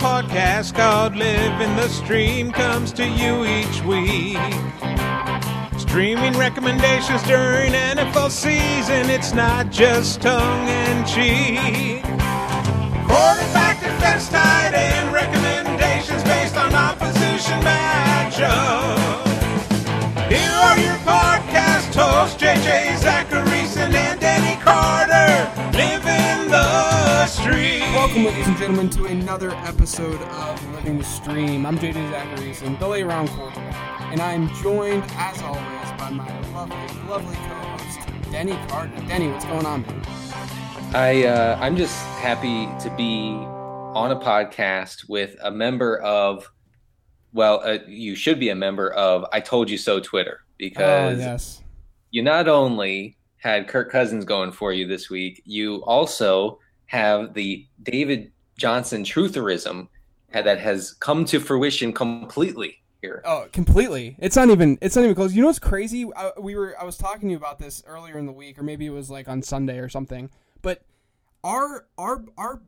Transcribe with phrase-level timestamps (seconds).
[0.00, 4.38] podcast called Living the Stream comes to you each week.
[5.78, 12.02] Streaming recommendations during NFL season, it's not just tongue and cheek.
[13.06, 14.99] Quarterback, defense, tight end
[28.00, 31.66] Welcome, ladies and gentlemen, to another episode of Living the Stream.
[31.66, 36.78] I'm JJ Zachariason, the late round quarterback, and I'm joined, as always, by my lovely,
[37.10, 38.96] lovely co-host, Denny Carter.
[39.06, 40.02] Denny, what's going on, man?
[40.94, 46.50] I uh, I'm just happy to be on a podcast with a member of,
[47.34, 51.18] well, uh, you should be a member of I Told You So Twitter Oh, because
[51.18, 51.62] yes.
[52.12, 57.64] you not only had Kirk Cousins going for you this week, you also have the
[57.82, 59.86] David Johnson trutherism
[60.32, 63.22] that has come to fruition completely here.
[63.24, 64.16] Oh, completely.
[64.18, 64.76] It's not even.
[64.82, 65.32] It's not even close.
[65.32, 66.08] You know what's crazy?
[66.16, 66.74] I, we were.
[66.80, 69.08] I was talking to you about this earlier in the week, or maybe it was
[69.08, 70.30] like on Sunday or something.
[70.62, 70.82] But
[71.44, 72.60] our our our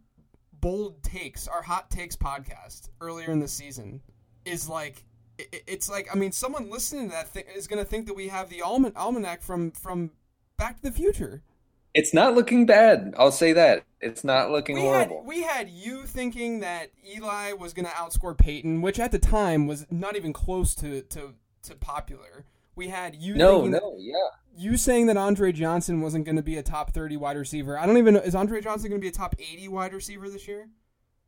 [0.60, 4.00] bold takes, our hot takes podcast earlier in the season
[4.44, 5.04] is like.
[5.38, 8.14] it- It's like I mean, someone listening to that thing is going to think that
[8.14, 10.12] we have the alman- almanac from from
[10.58, 11.42] Back to the Future.
[11.94, 13.14] It's not looking bad.
[13.18, 13.84] I'll say that.
[14.00, 15.24] It's not looking We had horrible.
[15.26, 19.66] we had you thinking that Eli was going to outscore Peyton, which at the time
[19.66, 22.44] was not even close to to, to popular.
[22.74, 24.14] We had you no, thinking no, yeah.
[24.56, 27.78] you saying that Andre Johnson wasn't going to be a top 30 wide receiver.
[27.78, 30.28] I don't even know is Andre Johnson going to be a top 80 wide receiver
[30.28, 30.68] this year?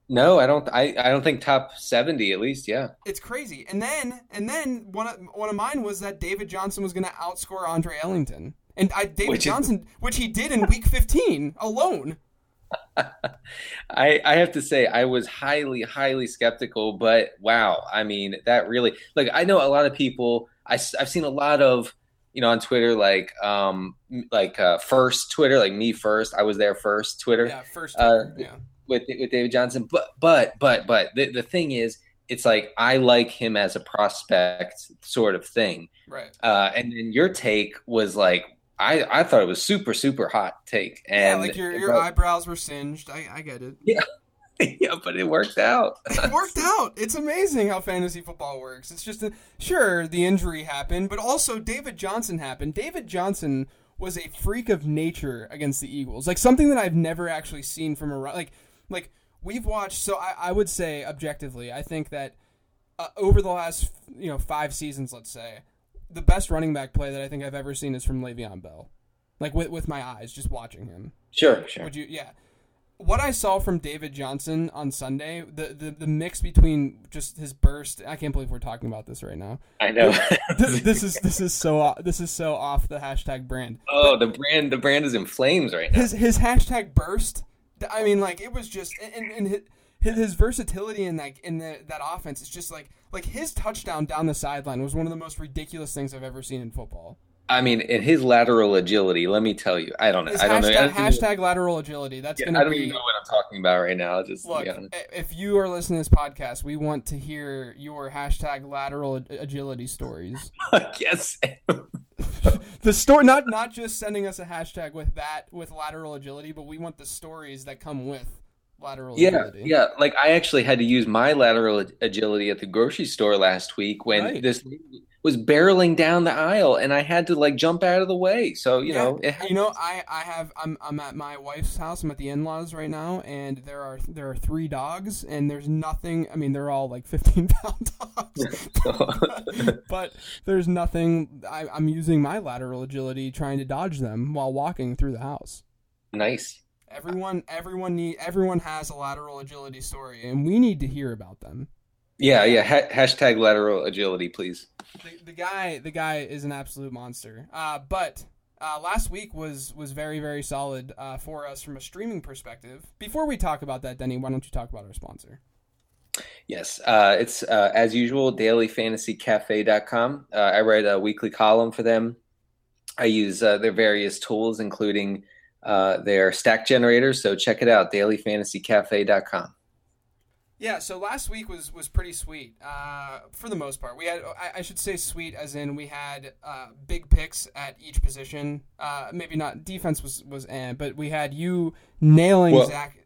[0.09, 0.69] No, I don't.
[0.71, 2.69] I, I don't think top seventy at least.
[2.69, 2.89] Yeah.
[3.07, 3.67] It's crazy.
[3.71, 7.05] And then and then one of, one of mine was that David Johnson was going
[7.05, 8.55] to outscore Andre Ellington.
[8.77, 12.17] And I, David Which is- Johnson, which he did in week 15 alone.
[13.91, 18.69] I I have to say I was highly highly skeptical, but wow, I mean that
[18.69, 20.49] really like I know a lot of people.
[20.67, 21.95] I I've seen a lot of
[22.33, 23.95] you know on Twitter like um
[24.33, 26.35] like uh, first Twitter like me first.
[26.35, 27.97] I was there first Twitter Yeah, first.
[27.99, 28.57] Uh, yeah.
[28.89, 29.87] with with David Johnson.
[29.91, 31.99] But but but but the the thing is,
[32.29, 35.89] it's like I like him as a prospect sort of thing.
[36.09, 36.37] Right.
[36.43, 38.45] Uh, and then your take was like
[38.79, 41.03] I I thought it was super super hot take.
[41.09, 43.11] Yeah, And like your, your but- eyebrows were singed.
[43.11, 43.77] I, I get it.
[43.83, 44.01] yeah,
[44.61, 45.99] yeah but it worked out.
[46.11, 46.93] It worked out.
[46.97, 48.91] It's amazing how fantasy football works.
[48.91, 52.75] It's just a, sure the injury happened, but also David Johnson happened.
[52.75, 53.67] David Johnson
[53.99, 57.95] was a freak of nature against the Eagles, like something that I've never actually seen
[57.95, 58.51] from a like
[58.91, 59.11] like
[59.43, 59.99] we've watched.
[60.03, 62.35] So I, I would say objectively, I think that
[62.99, 65.61] uh, over the last you know five seasons, let's say,
[66.15, 68.89] the best running back play that I think I've ever seen is from Le'Veon Bell,
[69.41, 71.13] like with with my eyes, just watching him.
[71.31, 71.85] Sure, sure.
[71.85, 72.07] Would you?
[72.09, 72.31] Yeah.
[72.97, 77.53] What I saw from David Johnson on Sunday, the, the the mix between just his
[77.53, 78.01] burst.
[78.07, 79.59] I can't believe we're talking about this right now.
[79.81, 80.17] I know.
[80.59, 83.81] This, this is this is so this is so off the hashtag brand.
[83.89, 86.01] oh, the brand the brand is in flames right now.
[86.01, 87.43] His his hashtag burst.
[87.91, 91.79] I mean, like it was just and, and his, his versatility in that in the,
[91.89, 95.17] that offense is just like like his touchdown down the sideline was one of the
[95.17, 97.19] most ridiculous things I've ever seen in football.
[97.47, 100.33] I mean, in his lateral agility, let me tell you, I don't know.
[100.33, 100.69] His I don't know.
[100.69, 102.21] I hashtag, don't, hashtag lateral agility.
[102.21, 102.79] That's yeah, gonna I don't be.
[102.79, 104.23] even know what I'm talking about right now.
[104.23, 104.95] Just Look, to be honest.
[104.95, 109.17] i- if you are listening to this podcast, we want to hear your hashtag lateral
[109.29, 110.51] agility stories.
[110.99, 111.39] yes.
[112.83, 116.67] The story, not not just sending us a hashtag with that with lateral agility, but
[116.67, 118.43] we want the stories that come with
[118.85, 119.63] lateral Yeah, agility.
[119.67, 119.87] yeah.
[119.99, 124.07] Like I actually had to use my lateral agility at the grocery store last week
[124.07, 124.43] when Right.
[124.43, 124.63] this
[125.25, 128.53] was barreling down the aisle, and I had to like jump out of the way.
[128.53, 132.03] So you know, it, you know, I, I have I'm I'm at my wife's house.
[132.03, 135.67] I'm at the in-laws right now, and there are there are three dogs, and there's
[135.67, 136.29] nothing.
[136.31, 138.69] I mean, they're all like 15 pound dogs,
[139.89, 140.13] but
[140.45, 141.43] there's nothing.
[141.51, 145.63] I, I'm using my lateral agility trying to dodge them while walking through the house.
[146.13, 146.61] nice.
[146.95, 151.41] Everyone, everyone need, everyone has a lateral agility story, and we need to hear about
[151.41, 151.69] them.
[152.19, 152.63] Yeah, yeah.
[152.63, 154.69] Ha- hashtag lateral agility, please.
[155.03, 157.49] The, the guy, the guy is an absolute monster.
[157.53, 158.25] Uh, but
[158.61, 162.87] uh, last week was was very very solid uh, for us from a streaming perspective.
[162.99, 165.41] Before we talk about that, Denny, why don't you talk about our sponsor?
[166.47, 170.27] Yes, uh, it's uh, as usual, dailyfantasycafe.com.
[170.33, 172.17] Uh, I write a weekly column for them.
[172.97, 175.25] I use uh, their various tools, including
[175.65, 177.23] uh, their stack generators.
[177.23, 179.55] So check it out, dailyfantasycafe.com.
[180.59, 183.99] Yeah, so last week was was pretty sweet uh, for the most part.
[183.99, 187.77] We had, I, I should say, sweet as in we had uh, big picks at
[187.81, 188.63] each position.
[188.79, 192.99] Uh, maybe not defense was was eh, but we had you nailing Well- Zach.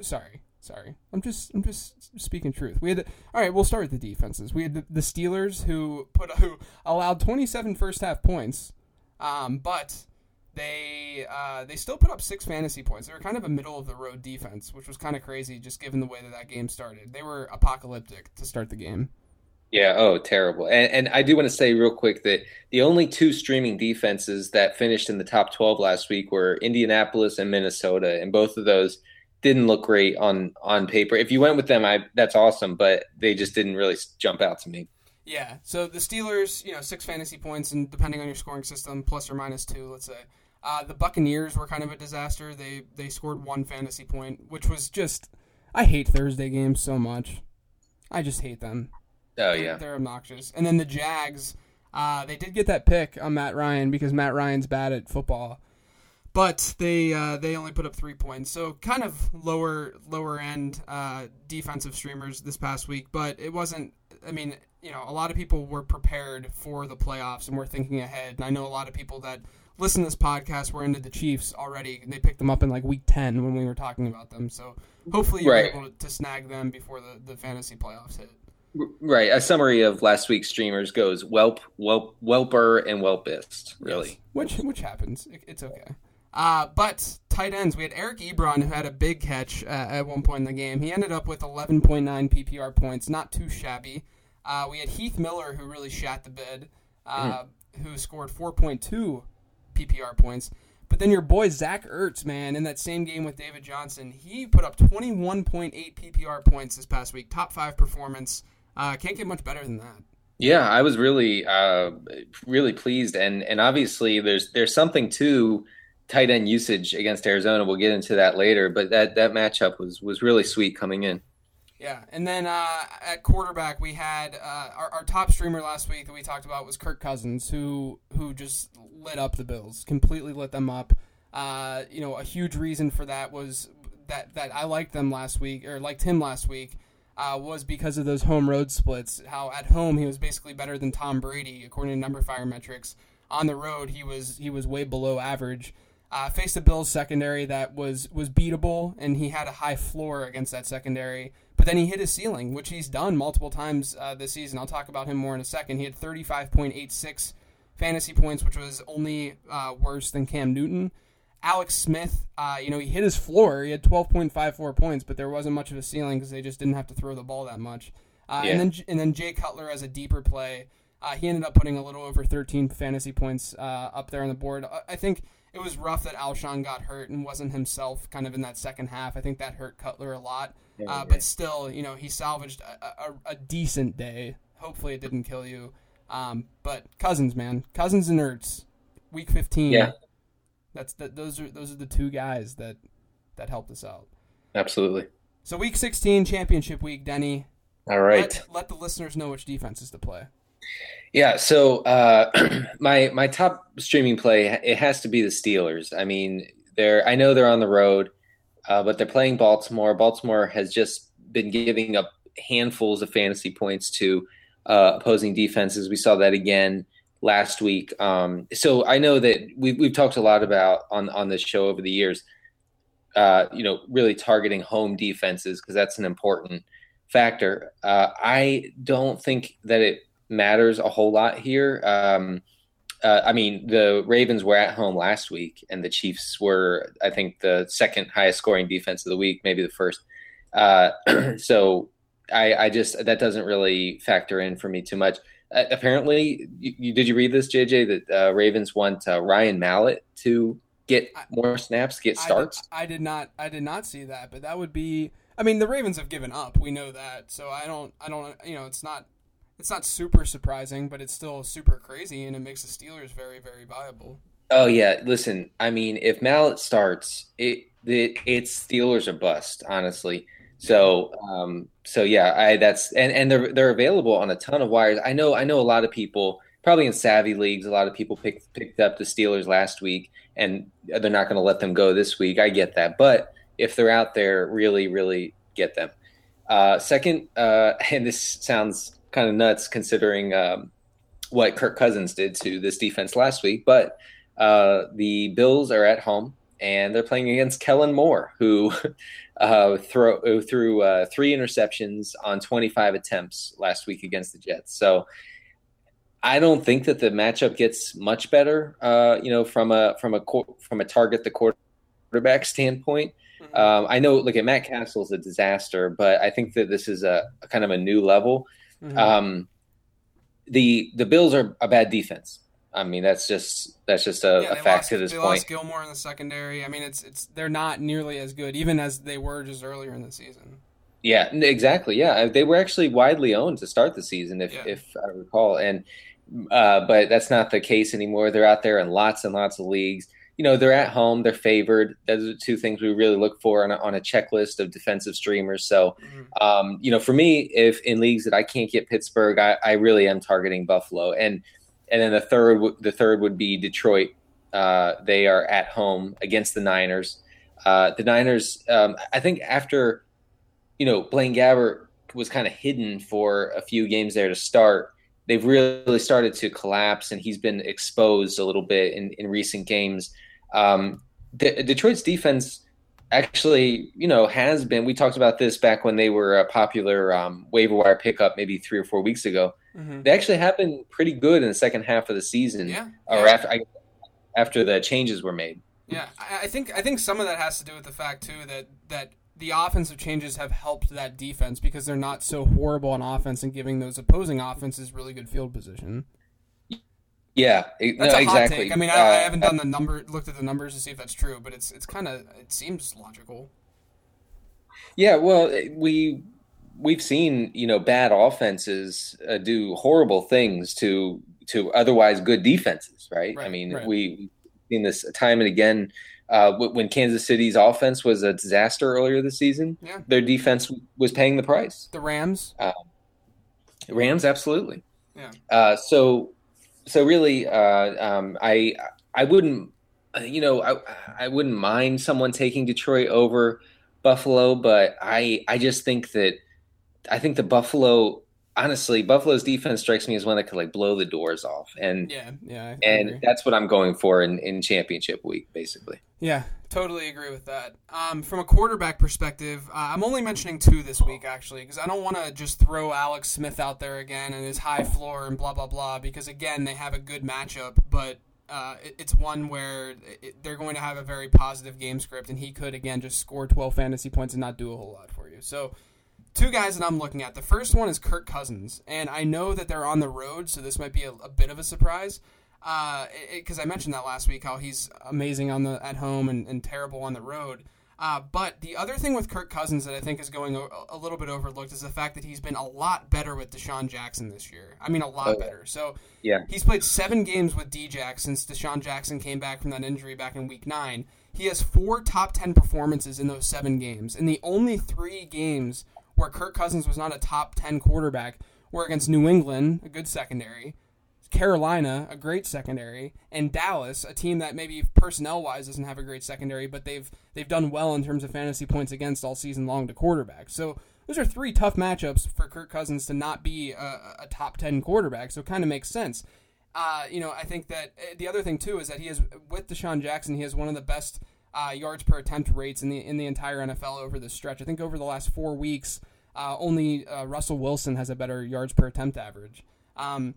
[0.00, 2.78] Sorry, Sorry, I'm just I'm just speaking truth.
[2.80, 3.52] We had the, all right.
[3.52, 4.54] We'll start with the defenses.
[4.54, 8.72] We had the, the Steelers who put who allowed 27 first half points,
[9.20, 10.06] um, but
[10.54, 13.06] they uh, they still put up six fantasy points.
[13.08, 15.58] They were kind of a middle of the road defense, which was kind of crazy,
[15.58, 17.12] just given the way that that game started.
[17.12, 19.08] They were apocalyptic to start the game.
[19.70, 19.94] Yeah.
[19.96, 20.66] Oh, terrible.
[20.66, 24.52] And, and I do want to say real quick that the only two streaming defenses
[24.52, 28.66] that finished in the top 12 last week were Indianapolis and Minnesota, and both of
[28.66, 28.98] those
[29.42, 31.16] didn't look great on on paper.
[31.16, 34.60] If you went with them, I that's awesome, but they just didn't really jump out
[34.60, 34.88] to me.
[35.24, 35.56] Yeah.
[35.62, 39.30] So the Steelers, you know, six fantasy points, and depending on your scoring system, plus
[39.30, 40.18] or minus two, let's say.
[40.64, 42.54] Uh, the Buccaneers were kind of a disaster.
[42.54, 45.28] They they scored one fantasy point, which was just.
[45.74, 47.42] I hate Thursday games so much.
[48.10, 48.90] I just hate them.
[49.38, 50.52] Oh yeah, they're, they're obnoxious.
[50.56, 51.56] And then the Jags,
[51.92, 55.60] uh, they did get that pick on Matt Ryan because Matt Ryan's bad at football
[56.34, 58.50] but they uh, they only put up three points.
[58.50, 63.94] So kind of lower lower end uh, defensive streamers this past week, but it wasn't.
[64.26, 67.66] I mean, you know, a lot of people were prepared for the playoffs and were
[67.66, 68.34] thinking ahead.
[68.36, 69.40] And I know a lot of people that
[69.78, 72.02] listen to this podcast were into the Chiefs already.
[72.06, 74.48] They picked them up in like week ten when we were talking about them.
[74.48, 74.76] So
[75.12, 75.74] hopefully you're right.
[75.74, 78.30] able to snag them before the, the fantasy playoffs hit.
[79.00, 79.30] Right.
[79.30, 83.74] A summary of last week's streamers goes whelp, whelp, whelper, and whelpist.
[83.80, 84.18] Really, yes.
[84.32, 85.28] which which happens.
[85.46, 85.94] It's okay.
[86.32, 90.06] Uh, but tight ends, we had Eric Ebron who had a big catch uh, at
[90.06, 90.80] one point in the game.
[90.80, 94.02] He ended up with 11.9 PPR points, not too shabby.
[94.44, 96.68] Uh, we had Heath Miller who really shat the bed,
[97.06, 97.46] mm.
[97.84, 99.22] who scored 4.2
[99.74, 100.50] PPR points.
[100.88, 104.46] But then your boy Zach Ertz, man, in that same game with David Johnson, he
[104.46, 107.30] put up 21.8 PPR points this past week.
[107.30, 108.44] Top five performance.
[108.76, 110.02] Uh, can't get much better than that.
[110.38, 111.92] Yeah, I was really, uh,
[112.46, 115.64] really pleased, and and obviously there's there's something to
[116.08, 117.64] tight end usage against Arizona.
[117.64, 121.20] We'll get into that later, but that that matchup was was really sweet coming in.
[121.78, 122.66] Yeah, and then uh,
[123.04, 126.66] at quarterback we had uh, our, our top streamer last week that we talked about
[126.66, 130.92] was Kirk Cousins, who who just lit up the Bills, completely lit them up.
[131.32, 133.68] Uh, you know, a huge reason for that was
[134.06, 136.78] that that I liked them last week or liked him last week.
[137.16, 139.22] Uh, was because of those home road splits.
[139.26, 142.96] How at home he was basically better than Tom Brady according to numberFire metrics.
[143.30, 145.74] On the road he was he was way below average.
[146.10, 150.24] Uh, faced a Bills secondary that was was beatable, and he had a high floor
[150.24, 151.32] against that secondary.
[151.56, 154.58] But then he hit his ceiling, which he's done multiple times uh, this season.
[154.58, 155.78] I'll talk about him more in a second.
[155.78, 157.32] He had 35.86
[157.76, 160.90] fantasy points, which was only uh, worse than Cam Newton.
[161.42, 163.64] Alex Smith, uh, you know, he hit his floor.
[163.64, 166.74] He had 12.54 points, but there wasn't much of a ceiling because they just didn't
[166.74, 167.92] have to throw the ball that much.
[168.28, 168.52] Uh, yeah.
[168.52, 170.68] And then and then Jay Cutler as a deeper play,
[171.02, 174.28] uh, he ended up putting a little over 13 fantasy points uh, up there on
[174.28, 174.64] the board.
[174.88, 175.22] I think
[175.54, 178.88] it was rough that Alshon got hurt and wasn't himself kind of in that second
[178.88, 179.16] half.
[179.16, 180.54] I think that hurt Cutler a lot.
[180.78, 184.36] Yeah, uh, But still, you know, he salvaged a, a, a, decent day.
[184.56, 185.72] Hopefully, it didn't kill you.
[186.10, 188.64] Um, but Cousins, man, Cousins and Ertz,
[189.12, 189.72] week fifteen.
[189.72, 189.92] Yeah,
[190.74, 191.14] that's that.
[191.14, 192.76] Those are those are the two guys that
[193.36, 194.08] that helped us out.
[194.54, 195.06] Absolutely.
[195.44, 197.46] So week sixteen, championship week, Denny.
[197.88, 198.22] All right.
[198.48, 200.26] Let, let the listeners know which defenses to play.
[201.12, 202.30] Yeah, so uh,
[202.80, 205.92] my my top streaming play it has to be the Steelers.
[205.96, 206.46] I mean,
[206.76, 208.10] they're I know they're on the road,
[208.68, 209.94] uh, but they're playing Baltimore.
[209.94, 212.10] Baltimore has just been giving up
[212.48, 214.26] handfuls of fantasy points to
[214.66, 215.88] uh, opposing defenses.
[215.88, 216.84] We saw that again
[217.22, 217.92] last week.
[218.00, 221.68] Um, so I know that we've we've talked a lot about on on this show
[221.68, 222.24] over the years.
[223.14, 226.64] Uh, you know, really targeting home defenses because that's an important
[227.06, 227.70] factor.
[227.84, 230.00] Uh, I don't think that it
[230.34, 231.80] matters a whole lot here.
[231.84, 232.42] Um,
[233.02, 237.10] uh, I mean, the Ravens were at home last week, and the Chiefs were, I
[237.10, 240.00] think, the second highest scoring defense of the week, maybe the first.
[240.54, 240.90] Uh,
[241.36, 241.90] so
[242.32, 245.18] I, I, just that doesn't really factor in for me too much.
[245.54, 247.88] Uh, apparently, you, you, did you read this, JJ?
[247.88, 252.62] That uh, Ravens want uh, Ryan Mallett to get more snaps, get starts.
[252.72, 253.30] I did, I did not.
[253.38, 255.10] I did not see that, but that would be.
[255.36, 256.56] I mean, the Ravens have given up.
[256.56, 257.30] We know that.
[257.30, 257.92] So I don't.
[258.00, 258.34] I don't.
[258.46, 259.06] You know, it's not
[259.58, 263.38] it's not super surprising, but it's still super crazy, and it makes the Steelers very,
[263.38, 264.18] very viable.
[264.50, 265.50] Oh yeah, listen.
[265.58, 270.26] I mean, if Mallett starts, it, it it's Steelers or bust, honestly.
[270.58, 274.68] So, um, so yeah, I that's and and they're they're available on a ton of
[274.68, 274.98] wires.
[275.04, 277.94] I know I know a lot of people, probably in savvy leagues, a lot of
[277.94, 281.74] people picked picked up the Steelers last week, and they're not going to let them
[281.74, 282.38] go this week.
[282.38, 285.90] I get that, but if they're out there, really, really get them.
[286.48, 290.70] Uh, second, uh, and this sounds kind of nuts considering um,
[291.30, 293.64] what Kirk Cousins did to this defense last week.
[293.64, 293.96] But
[294.36, 298.72] uh, the Bills are at home, and they're playing against Kellen Moore, who
[299.40, 304.76] uh, throw, who threw uh, three interceptions on 25 attempts last week against the Jets.
[304.76, 305.06] So
[306.22, 308.76] I don't think that the matchup gets much better.
[308.82, 310.22] Uh, you know, from a from a
[310.58, 313.12] from a target the quarterback standpoint.
[313.40, 313.56] Mm-hmm.
[313.56, 317.02] Um, I know, look at Matt Cassel's a disaster, but I think that this is
[317.02, 318.46] a, a kind of a new level.
[318.84, 318.98] Mm-hmm.
[318.98, 319.48] Um,
[320.46, 322.40] the the Bills are a bad defense.
[322.72, 325.30] I mean, that's just that's just a, yeah, a fact lost, to this they point.
[325.30, 326.64] Lost Gilmore in the secondary.
[326.64, 329.94] I mean, it's it's they're not nearly as good, even as they were just earlier
[329.94, 330.58] in the season.
[331.02, 331.96] Yeah, exactly.
[331.96, 334.64] Yeah, they were actually widely owned to start the season, if yeah.
[334.66, 335.84] if I recall, and
[336.50, 338.30] uh, but that's not the case anymore.
[338.30, 340.08] They're out there in lots and lots of leagues.
[340.36, 341.22] You know, they're at home.
[341.22, 341.96] They're favored.
[342.06, 345.14] Those are two things we really look for on a, on a checklist of defensive
[345.14, 345.64] streamers.
[345.64, 346.42] So, mm-hmm.
[346.42, 349.72] um, you know, for me, if in leagues that I can't get Pittsburgh, I, I
[349.72, 351.42] really am targeting Buffalo and
[351.88, 354.10] and then the third the third would be Detroit.
[354.52, 357.18] Uh, they are at home against the Niners.
[357.64, 360.04] Uh, the Niners, um, I think, after
[360.78, 364.94] you know Blaine Gabbert was kind of hidden for a few games there to start,
[365.26, 369.66] they've really started to collapse, and he's been exposed a little bit in, in recent
[369.66, 370.12] games.
[370.52, 371.02] Um,
[371.36, 372.60] Detroit's defense
[373.10, 374.84] actually, you know, has been.
[374.84, 378.58] We talked about this back when they were a popular um, waiver wire pickup, maybe
[378.58, 379.54] three or four weeks ago.
[379.76, 380.02] Mm-hmm.
[380.02, 382.88] They actually have been pretty good in the second half of the season, yeah.
[383.06, 383.32] or yeah.
[383.32, 383.60] after I,
[384.36, 385.60] after the changes were made.
[385.86, 388.46] Yeah, I think I think some of that has to do with the fact too
[388.46, 393.02] that that the offensive changes have helped that defense because they're not so horrible on
[393.02, 396.04] offense and giving those opposing offenses really good field position.
[397.34, 398.56] Yeah, that's no, exactly.
[398.56, 398.72] take.
[398.72, 400.92] I mean, I, uh, I haven't done the number, looked at the numbers to see
[400.92, 403.50] if that's true, but it's it's kind of it seems logical.
[404.96, 406.22] Yeah, well, we
[406.78, 413.08] we've seen you know bad offenses uh, do horrible things to to otherwise good defenses,
[413.10, 413.36] right?
[413.36, 413.86] right I mean, right.
[413.86, 414.30] we,
[414.70, 415.92] seen this time and again.
[416.30, 419.98] Uh, when Kansas City's offense was a disaster earlier this season, yeah.
[420.08, 421.90] their defense was paying the price.
[421.92, 422.72] The Rams, uh,
[423.90, 424.82] Rams, absolutely.
[425.14, 425.30] Yeah.
[425.50, 426.33] Uh, so,
[426.86, 428.74] so really, uh, um, I
[429.14, 429.70] I wouldn't,
[430.22, 430.76] you know, I
[431.18, 433.60] I wouldn't mind someone taking Detroit over
[434.02, 436.34] Buffalo, but I I just think that
[437.10, 438.22] I think the Buffalo
[438.56, 442.08] honestly Buffalo's defense strikes me as one that could like blow the doors off and
[442.10, 443.20] yeah yeah I and agree.
[443.20, 446.00] that's what I'm going for in in championship week basically.
[446.20, 447.76] Yeah, totally agree with that.
[447.88, 451.86] Um, from a quarterback perspective, uh, I'm only mentioning two this week actually because I
[451.86, 455.38] don't want to just throw Alex Smith out there again and his high floor and
[455.38, 459.48] blah blah blah because again they have a good matchup, but uh, it, it's one
[459.48, 459.90] where
[460.20, 463.18] it, they're going to have a very positive game script and he could again just
[463.18, 465.36] score 12 fantasy points and not do a whole lot for you.
[465.40, 465.74] So
[466.34, 467.36] two guys that I'm looking at.
[467.36, 470.60] The first one is Kirk Cousins, and I know that they're on the road, so
[470.60, 472.20] this might be a, a bit of a surprise.
[472.64, 476.46] Because uh, I mentioned that last week, how he's amazing on the at home and,
[476.46, 477.64] and terrible on the road.
[477.96, 480.96] Uh, but the other thing with Kirk Cousins that I think is going a, a,
[480.96, 484.30] little bit overlooked is the fact that he's been a lot better with DeSean Jackson
[484.30, 484.76] this year.
[484.80, 485.62] I mean, a lot oh, better.
[485.64, 489.84] So yeah, he's played seven games with D-Jack since DeSean Jackson came back from that
[489.84, 491.04] injury back in Week Nine.
[491.32, 495.84] He has four top ten performances in those seven games, and the only three games
[496.14, 498.38] where Kirk Cousins was not a top 10 quarterback
[498.70, 500.74] were against New England, a good secondary,
[501.34, 506.02] Carolina, a great secondary, and Dallas, a team that maybe personnel wise doesn't have a
[506.04, 509.66] great secondary, but they've they've done well in terms of fantasy points against all season
[509.66, 510.50] long to quarterbacks.
[510.50, 514.58] So those are three tough matchups for Kirk Cousins to not be a, a top
[514.58, 515.32] ten quarterback.
[515.32, 516.24] So it kind of makes sense.
[516.72, 519.20] Uh, you know, I think that uh, the other thing too is that he has
[519.50, 521.20] with DeSean Jackson, he has one of the best
[521.52, 524.62] uh, yards per attempt rates in the in the entire NFL over this stretch.
[524.62, 526.00] I think over the last four weeks,
[526.36, 529.64] uh, only uh, Russell Wilson has a better yards per attempt average.
[529.96, 530.36] Um,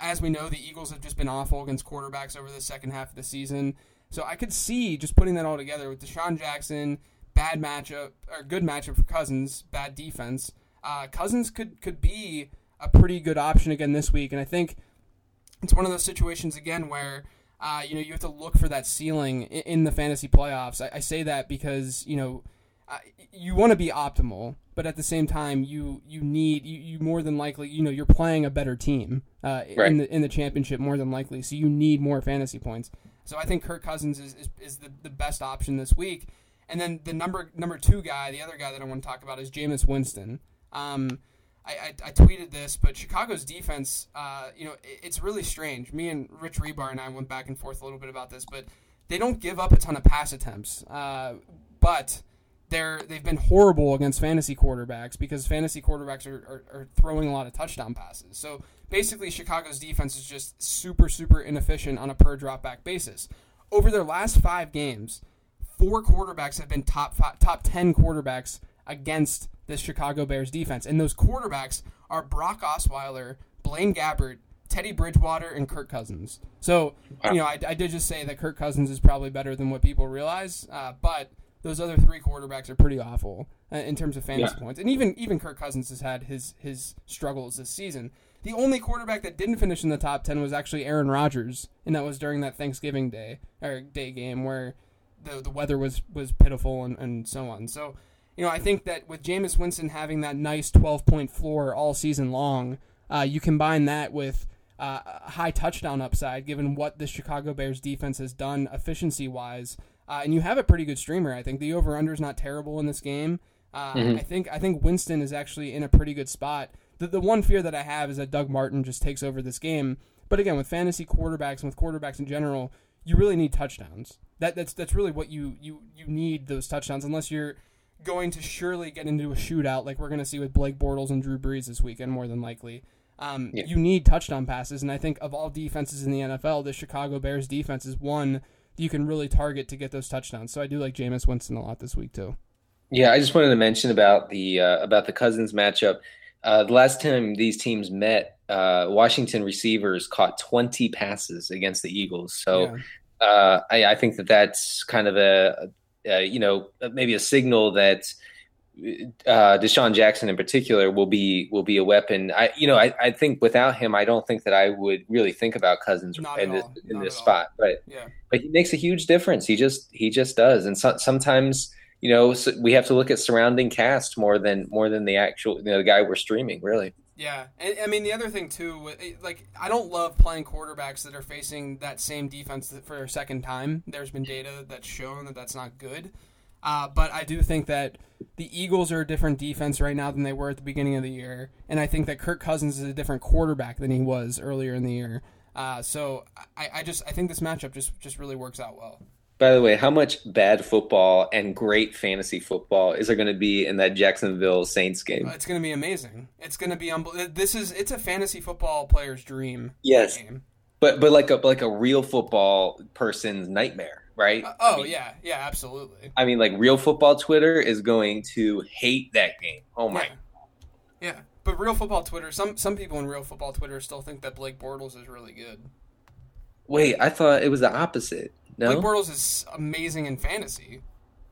[0.00, 3.10] as we know, the Eagles have just been awful against quarterbacks over the second half
[3.10, 3.74] of the season.
[4.10, 6.98] So I could see just putting that all together with DeSean Jackson,
[7.34, 10.52] bad matchup or good matchup for Cousins, bad defense.
[10.84, 14.76] Uh, Cousins could could be a pretty good option again this week, and I think
[15.62, 17.24] it's one of those situations again where
[17.60, 20.80] uh, you know, you have to look for that ceiling in, in the fantasy playoffs.
[20.80, 22.44] I, I, say that because you know
[23.32, 26.98] you want to be optimal, but at the same time, you you need you, you
[26.98, 29.90] more than likely you know you're playing a better team uh, right.
[29.90, 32.90] in the in the championship more than likely, so you need more fantasy points.
[33.24, 36.28] So I think Kirk Cousins is, is, is the, the best option this week.
[36.68, 39.22] And then the number number two guy, the other guy that I want to talk
[39.22, 40.40] about is Jameis Winston.
[40.72, 41.18] Um,
[41.64, 45.92] I, I, I, tweeted this, but Chicago's defense, uh, you know, it, it's really strange.
[45.92, 48.44] Me and Rich Hribar and I went back and forth a little bit about this,
[48.44, 48.66] but
[49.08, 50.84] they don't give up a ton of pass attempts.
[50.84, 51.34] Uh,
[51.80, 52.22] but
[52.68, 57.32] they're they've been horrible against fantasy quarterbacks because fantasy quarterbacks are, are, are, throwing a
[57.32, 58.36] lot of touchdown passes.
[58.36, 63.28] So basically, Chicago's defense is just super super inefficient on a per dropback basis.
[63.70, 65.22] Over their last five games,
[65.78, 71.00] four quarterbacks have been top five, top ten quarterbacks against this Chicago Bears defense, and
[71.00, 76.40] those quarterbacks are Brock Osweiler, Blaine Gabbert, Teddy Bridgewater, and Kirk Cousins.
[76.60, 76.94] So
[77.24, 79.82] you know, I, I did just say that Kirk Cousins is probably better than what
[79.82, 81.30] people realize, uh, but
[81.66, 84.62] those other three quarterbacks are pretty awful uh, in terms of fantasy yeah.
[84.62, 88.12] points, and even even Kirk Cousins has had his his struggles this season.
[88.42, 91.96] The only quarterback that didn't finish in the top ten was actually Aaron Rodgers, and
[91.96, 94.76] that was during that Thanksgiving day or day game where
[95.24, 97.66] the the weather was was pitiful and, and so on.
[97.66, 97.96] So,
[98.36, 101.94] you know, I think that with Jameis Winston having that nice twelve point floor all
[101.94, 102.78] season long,
[103.10, 104.46] uh, you combine that with
[104.78, 109.76] uh, high touchdown upside, given what the Chicago Bears defense has done efficiency wise,
[110.08, 111.32] uh, and you have a pretty good streamer.
[111.32, 113.40] I think the over under is not terrible in this game.
[113.74, 114.16] Uh, mm-hmm.
[114.16, 116.70] I think I think Winston is actually in a pretty good spot.
[116.98, 119.58] The, the one fear that I have is that Doug Martin just takes over this
[119.58, 119.98] game.
[120.28, 122.72] But again, with fantasy quarterbacks and with quarterbacks in general,
[123.04, 124.18] you really need touchdowns.
[124.38, 127.56] That that's that's really what you you you need those touchdowns unless you're
[128.02, 131.10] going to surely get into a shootout like we're going to see with Blake Bortles
[131.10, 132.82] and Drew Brees this weekend more than likely.
[133.18, 133.64] Um, yeah.
[133.66, 137.18] You need touchdown passes, and I think of all defenses in the NFL, the Chicago
[137.18, 138.42] Bears defense is one
[138.76, 140.52] you can really target to get those touchdowns.
[140.52, 142.36] So I do like Jameis Winston a lot this week too.
[142.90, 146.00] Yeah, I just wanted to mention about the uh, about the Cousins matchup.
[146.44, 151.90] Uh, the last time these teams met, uh, Washington receivers caught 20 passes against the
[151.90, 152.34] Eagles.
[152.34, 152.76] So
[153.20, 153.26] yeah.
[153.26, 155.70] uh, I, I, think that that's kind of a,
[156.04, 158.12] a, you know maybe a signal that
[159.26, 162.30] uh, DeSean Jackson in particular will be will be a weapon.
[162.30, 165.32] I you know I, I think without him I don't think that I would really
[165.32, 166.74] think about Cousins Not in this all.
[166.88, 167.46] in Not this spot.
[167.46, 167.54] All.
[167.58, 168.06] But yeah.
[168.30, 169.46] but he makes a huge difference.
[169.46, 170.66] He just he just does.
[170.66, 174.66] And so, sometimes you know, so we have to look at surrounding cast more than
[174.70, 176.60] more than the actual you know, the guy we're streaming.
[176.62, 176.92] Really.
[177.16, 178.92] Yeah, and I mean the other thing too,
[179.22, 183.40] like I don't love playing quarterbacks that are facing that same defense for a second
[183.40, 183.82] time.
[183.86, 186.12] There's been data that's shown that that's not good.
[186.66, 187.96] Uh, but I do think that
[188.36, 191.04] the Eagles are a different defense right now than they were at the beginning of
[191.04, 194.40] the year, and I think that Kirk Cousins is a different quarterback than he was
[194.40, 195.22] earlier in the year.
[195.54, 196.24] Uh, so
[196.56, 199.00] I, I just I think this matchup just just really works out well.
[199.38, 203.34] By the way, how much bad football and great fantasy football is there going to
[203.34, 205.28] be in that Jacksonville Saints game?
[205.28, 206.28] It's going to be amazing.
[206.40, 207.32] It's going to be unbelievable.
[207.32, 209.72] This is it's a fantasy football player's dream.
[209.82, 210.42] Yes, game.
[210.80, 214.44] but but like a like a real football person's nightmare, right?
[214.44, 216.10] Uh, oh I mean, yeah, yeah, absolutely.
[216.16, 219.60] I mean, like real football Twitter is going to hate that game.
[219.76, 220.08] Oh my.
[221.00, 221.12] Yeah.
[221.12, 221.20] yeah.
[221.44, 224.58] But real football Twitter, some some people in real football Twitter still think that Blake
[224.58, 225.60] Bortles is really good.
[226.66, 228.34] Wait, I thought it was the opposite.
[228.58, 228.72] No?
[228.72, 230.82] Blake Bortles is amazing in fantasy.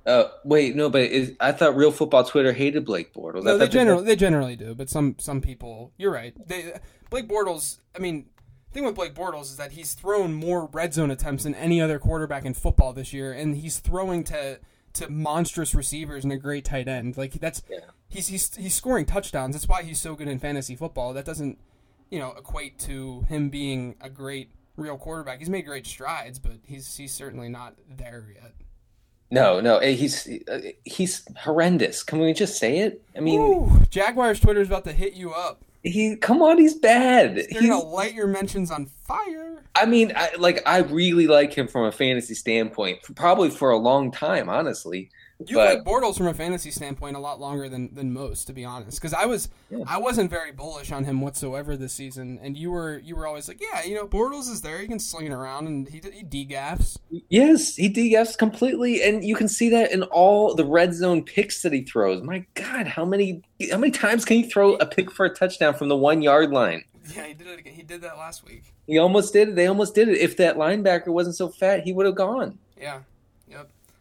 [0.06, 3.42] Uh, wait, no, but is, I thought real football Twitter hated Blake Bortles.
[3.42, 6.34] No, they generally they generally do, but some some people, you're right.
[6.46, 6.74] They,
[7.08, 8.26] Blake Bortles, I mean,
[8.74, 11.98] thing with Blake Bortles is that he's thrown more red zone attempts than any other
[11.98, 14.58] quarterback in football this year, and he's throwing to
[14.94, 17.16] to monstrous receivers and a great tight end.
[17.16, 17.78] Like that's yeah.
[18.08, 19.54] he's he's he's scoring touchdowns.
[19.54, 21.14] That's why he's so good in fantasy football.
[21.14, 21.58] That doesn't
[22.10, 25.38] you know equate to him being a great real quarterback.
[25.38, 28.52] He's made great strides, but he's he's certainly not there yet.
[29.30, 32.02] No, no, eh, he's uh, he's horrendous.
[32.02, 33.02] Can we just say it?
[33.16, 35.64] I mean, Ooh, Jaguars Twitter is about to hit you up.
[35.84, 37.36] He, come on, he's bad.
[37.36, 39.62] They're he's, gonna light your mentions on fire.
[39.74, 43.76] I mean, I, like I really like him from a fantasy standpoint, probably for a
[43.76, 45.10] long time, honestly.
[45.44, 48.52] You but, like Bortles from a fantasy standpoint a lot longer than, than most, to
[48.52, 49.00] be honest.
[49.00, 49.84] Because I was yeah.
[49.86, 53.48] I wasn't very bullish on him whatsoever this season, and you were you were always
[53.48, 56.22] like, yeah, you know, Bortles is there, he can sling it around, and he he
[56.22, 56.98] degaffs.
[57.28, 61.62] Yes, he degaffs completely, and you can see that in all the red zone picks
[61.62, 62.22] that he throws.
[62.22, 65.74] My God, how many how many times can he throw a pick for a touchdown
[65.74, 66.84] from the one yard line?
[67.14, 67.74] Yeah, he did it again.
[67.74, 68.72] He did that last week.
[68.86, 69.56] He almost did it.
[69.56, 70.18] They almost did it.
[70.18, 72.58] If that linebacker wasn't so fat, he would have gone.
[72.80, 73.00] Yeah.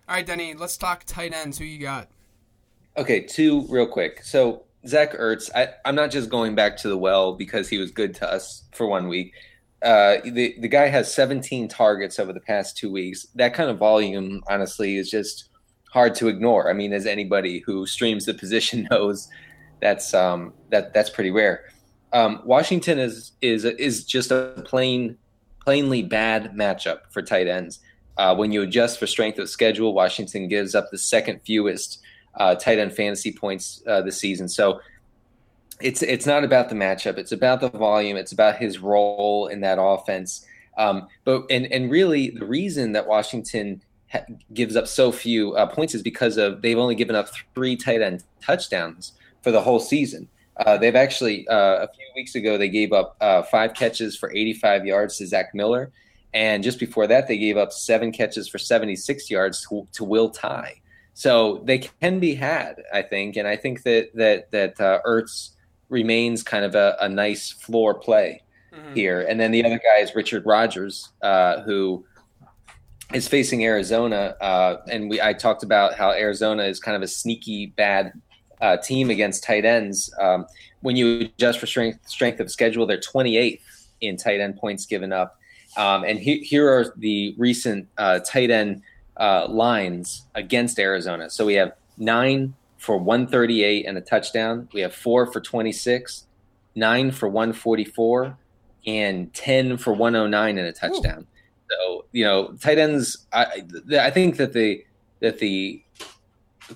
[0.07, 1.57] All right, Denny, let's talk tight ends.
[1.57, 2.09] Who you got?
[2.97, 4.21] Okay, two real quick.
[4.23, 7.91] So Zach Ertz, I, am not just going back to the well because he was
[7.91, 9.33] good to us for one week.
[9.81, 13.27] Uh, the the guy has 17 targets over the past two weeks.
[13.35, 15.49] That kind of volume, honestly, is just
[15.89, 16.69] hard to ignore.
[16.69, 19.29] I mean, as anybody who streams the position knows,
[19.81, 21.69] that's um, that that's pretty rare.
[22.11, 25.17] Um, Washington is is is just a plain
[25.63, 27.79] plainly bad matchup for tight ends.
[28.17, 31.99] Uh, when you adjust for strength of schedule, Washington gives up the second fewest
[32.35, 34.47] uh, tight end fantasy points uh, this season.
[34.47, 34.79] So
[35.81, 38.17] it's it's not about the matchup; it's about the volume.
[38.17, 40.45] It's about his role in that offense.
[40.77, 45.65] Um, but and and really, the reason that Washington ha- gives up so few uh,
[45.65, 49.79] points is because of they've only given up three tight end touchdowns for the whole
[49.79, 50.27] season.
[50.57, 53.17] Uh, they've actually uh, a few weeks ago they gave up
[53.49, 55.91] five catches for 85 yards to Zach Miller
[56.33, 60.29] And just before that, they gave up seven catches for 76 yards to, to Will
[60.29, 60.81] Tye.
[61.13, 65.51] So they can be had, I think, and I think that that that uh, Ertz
[65.89, 68.41] remains kind of a, a nice floor play
[68.73, 68.93] mm-hmm.
[68.95, 69.21] here.
[69.21, 72.03] And then the other guy is Richard Rodgers, uh, who
[73.13, 74.35] is facing Arizona.
[74.41, 78.13] Uh, and we I talked about how Arizona is kind of a sneaky bad
[78.59, 80.11] uh, team against tight ends.
[80.19, 80.47] Um,
[80.81, 83.61] when you adjust for strength strength of schedule, they're 28th
[84.01, 85.37] in tight end points given up.
[85.77, 88.81] Um, and he, here are the recent uh, tight end
[89.17, 91.29] uh, lines against Arizona.
[91.29, 94.67] So we have nine for 138 and a touchdown.
[94.73, 96.25] We have four for 26,
[96.75, 98.37] nine for 144,
[98.85, 101.19] and 10 for 109 and a touchdown.
[101.19, 101.27] Ooh.
[101.71, 103.25] So you know, tight ends.
[103.31, 103.63] I,
[103.99, 104.85] I think that the
[105.21, 105.81] that the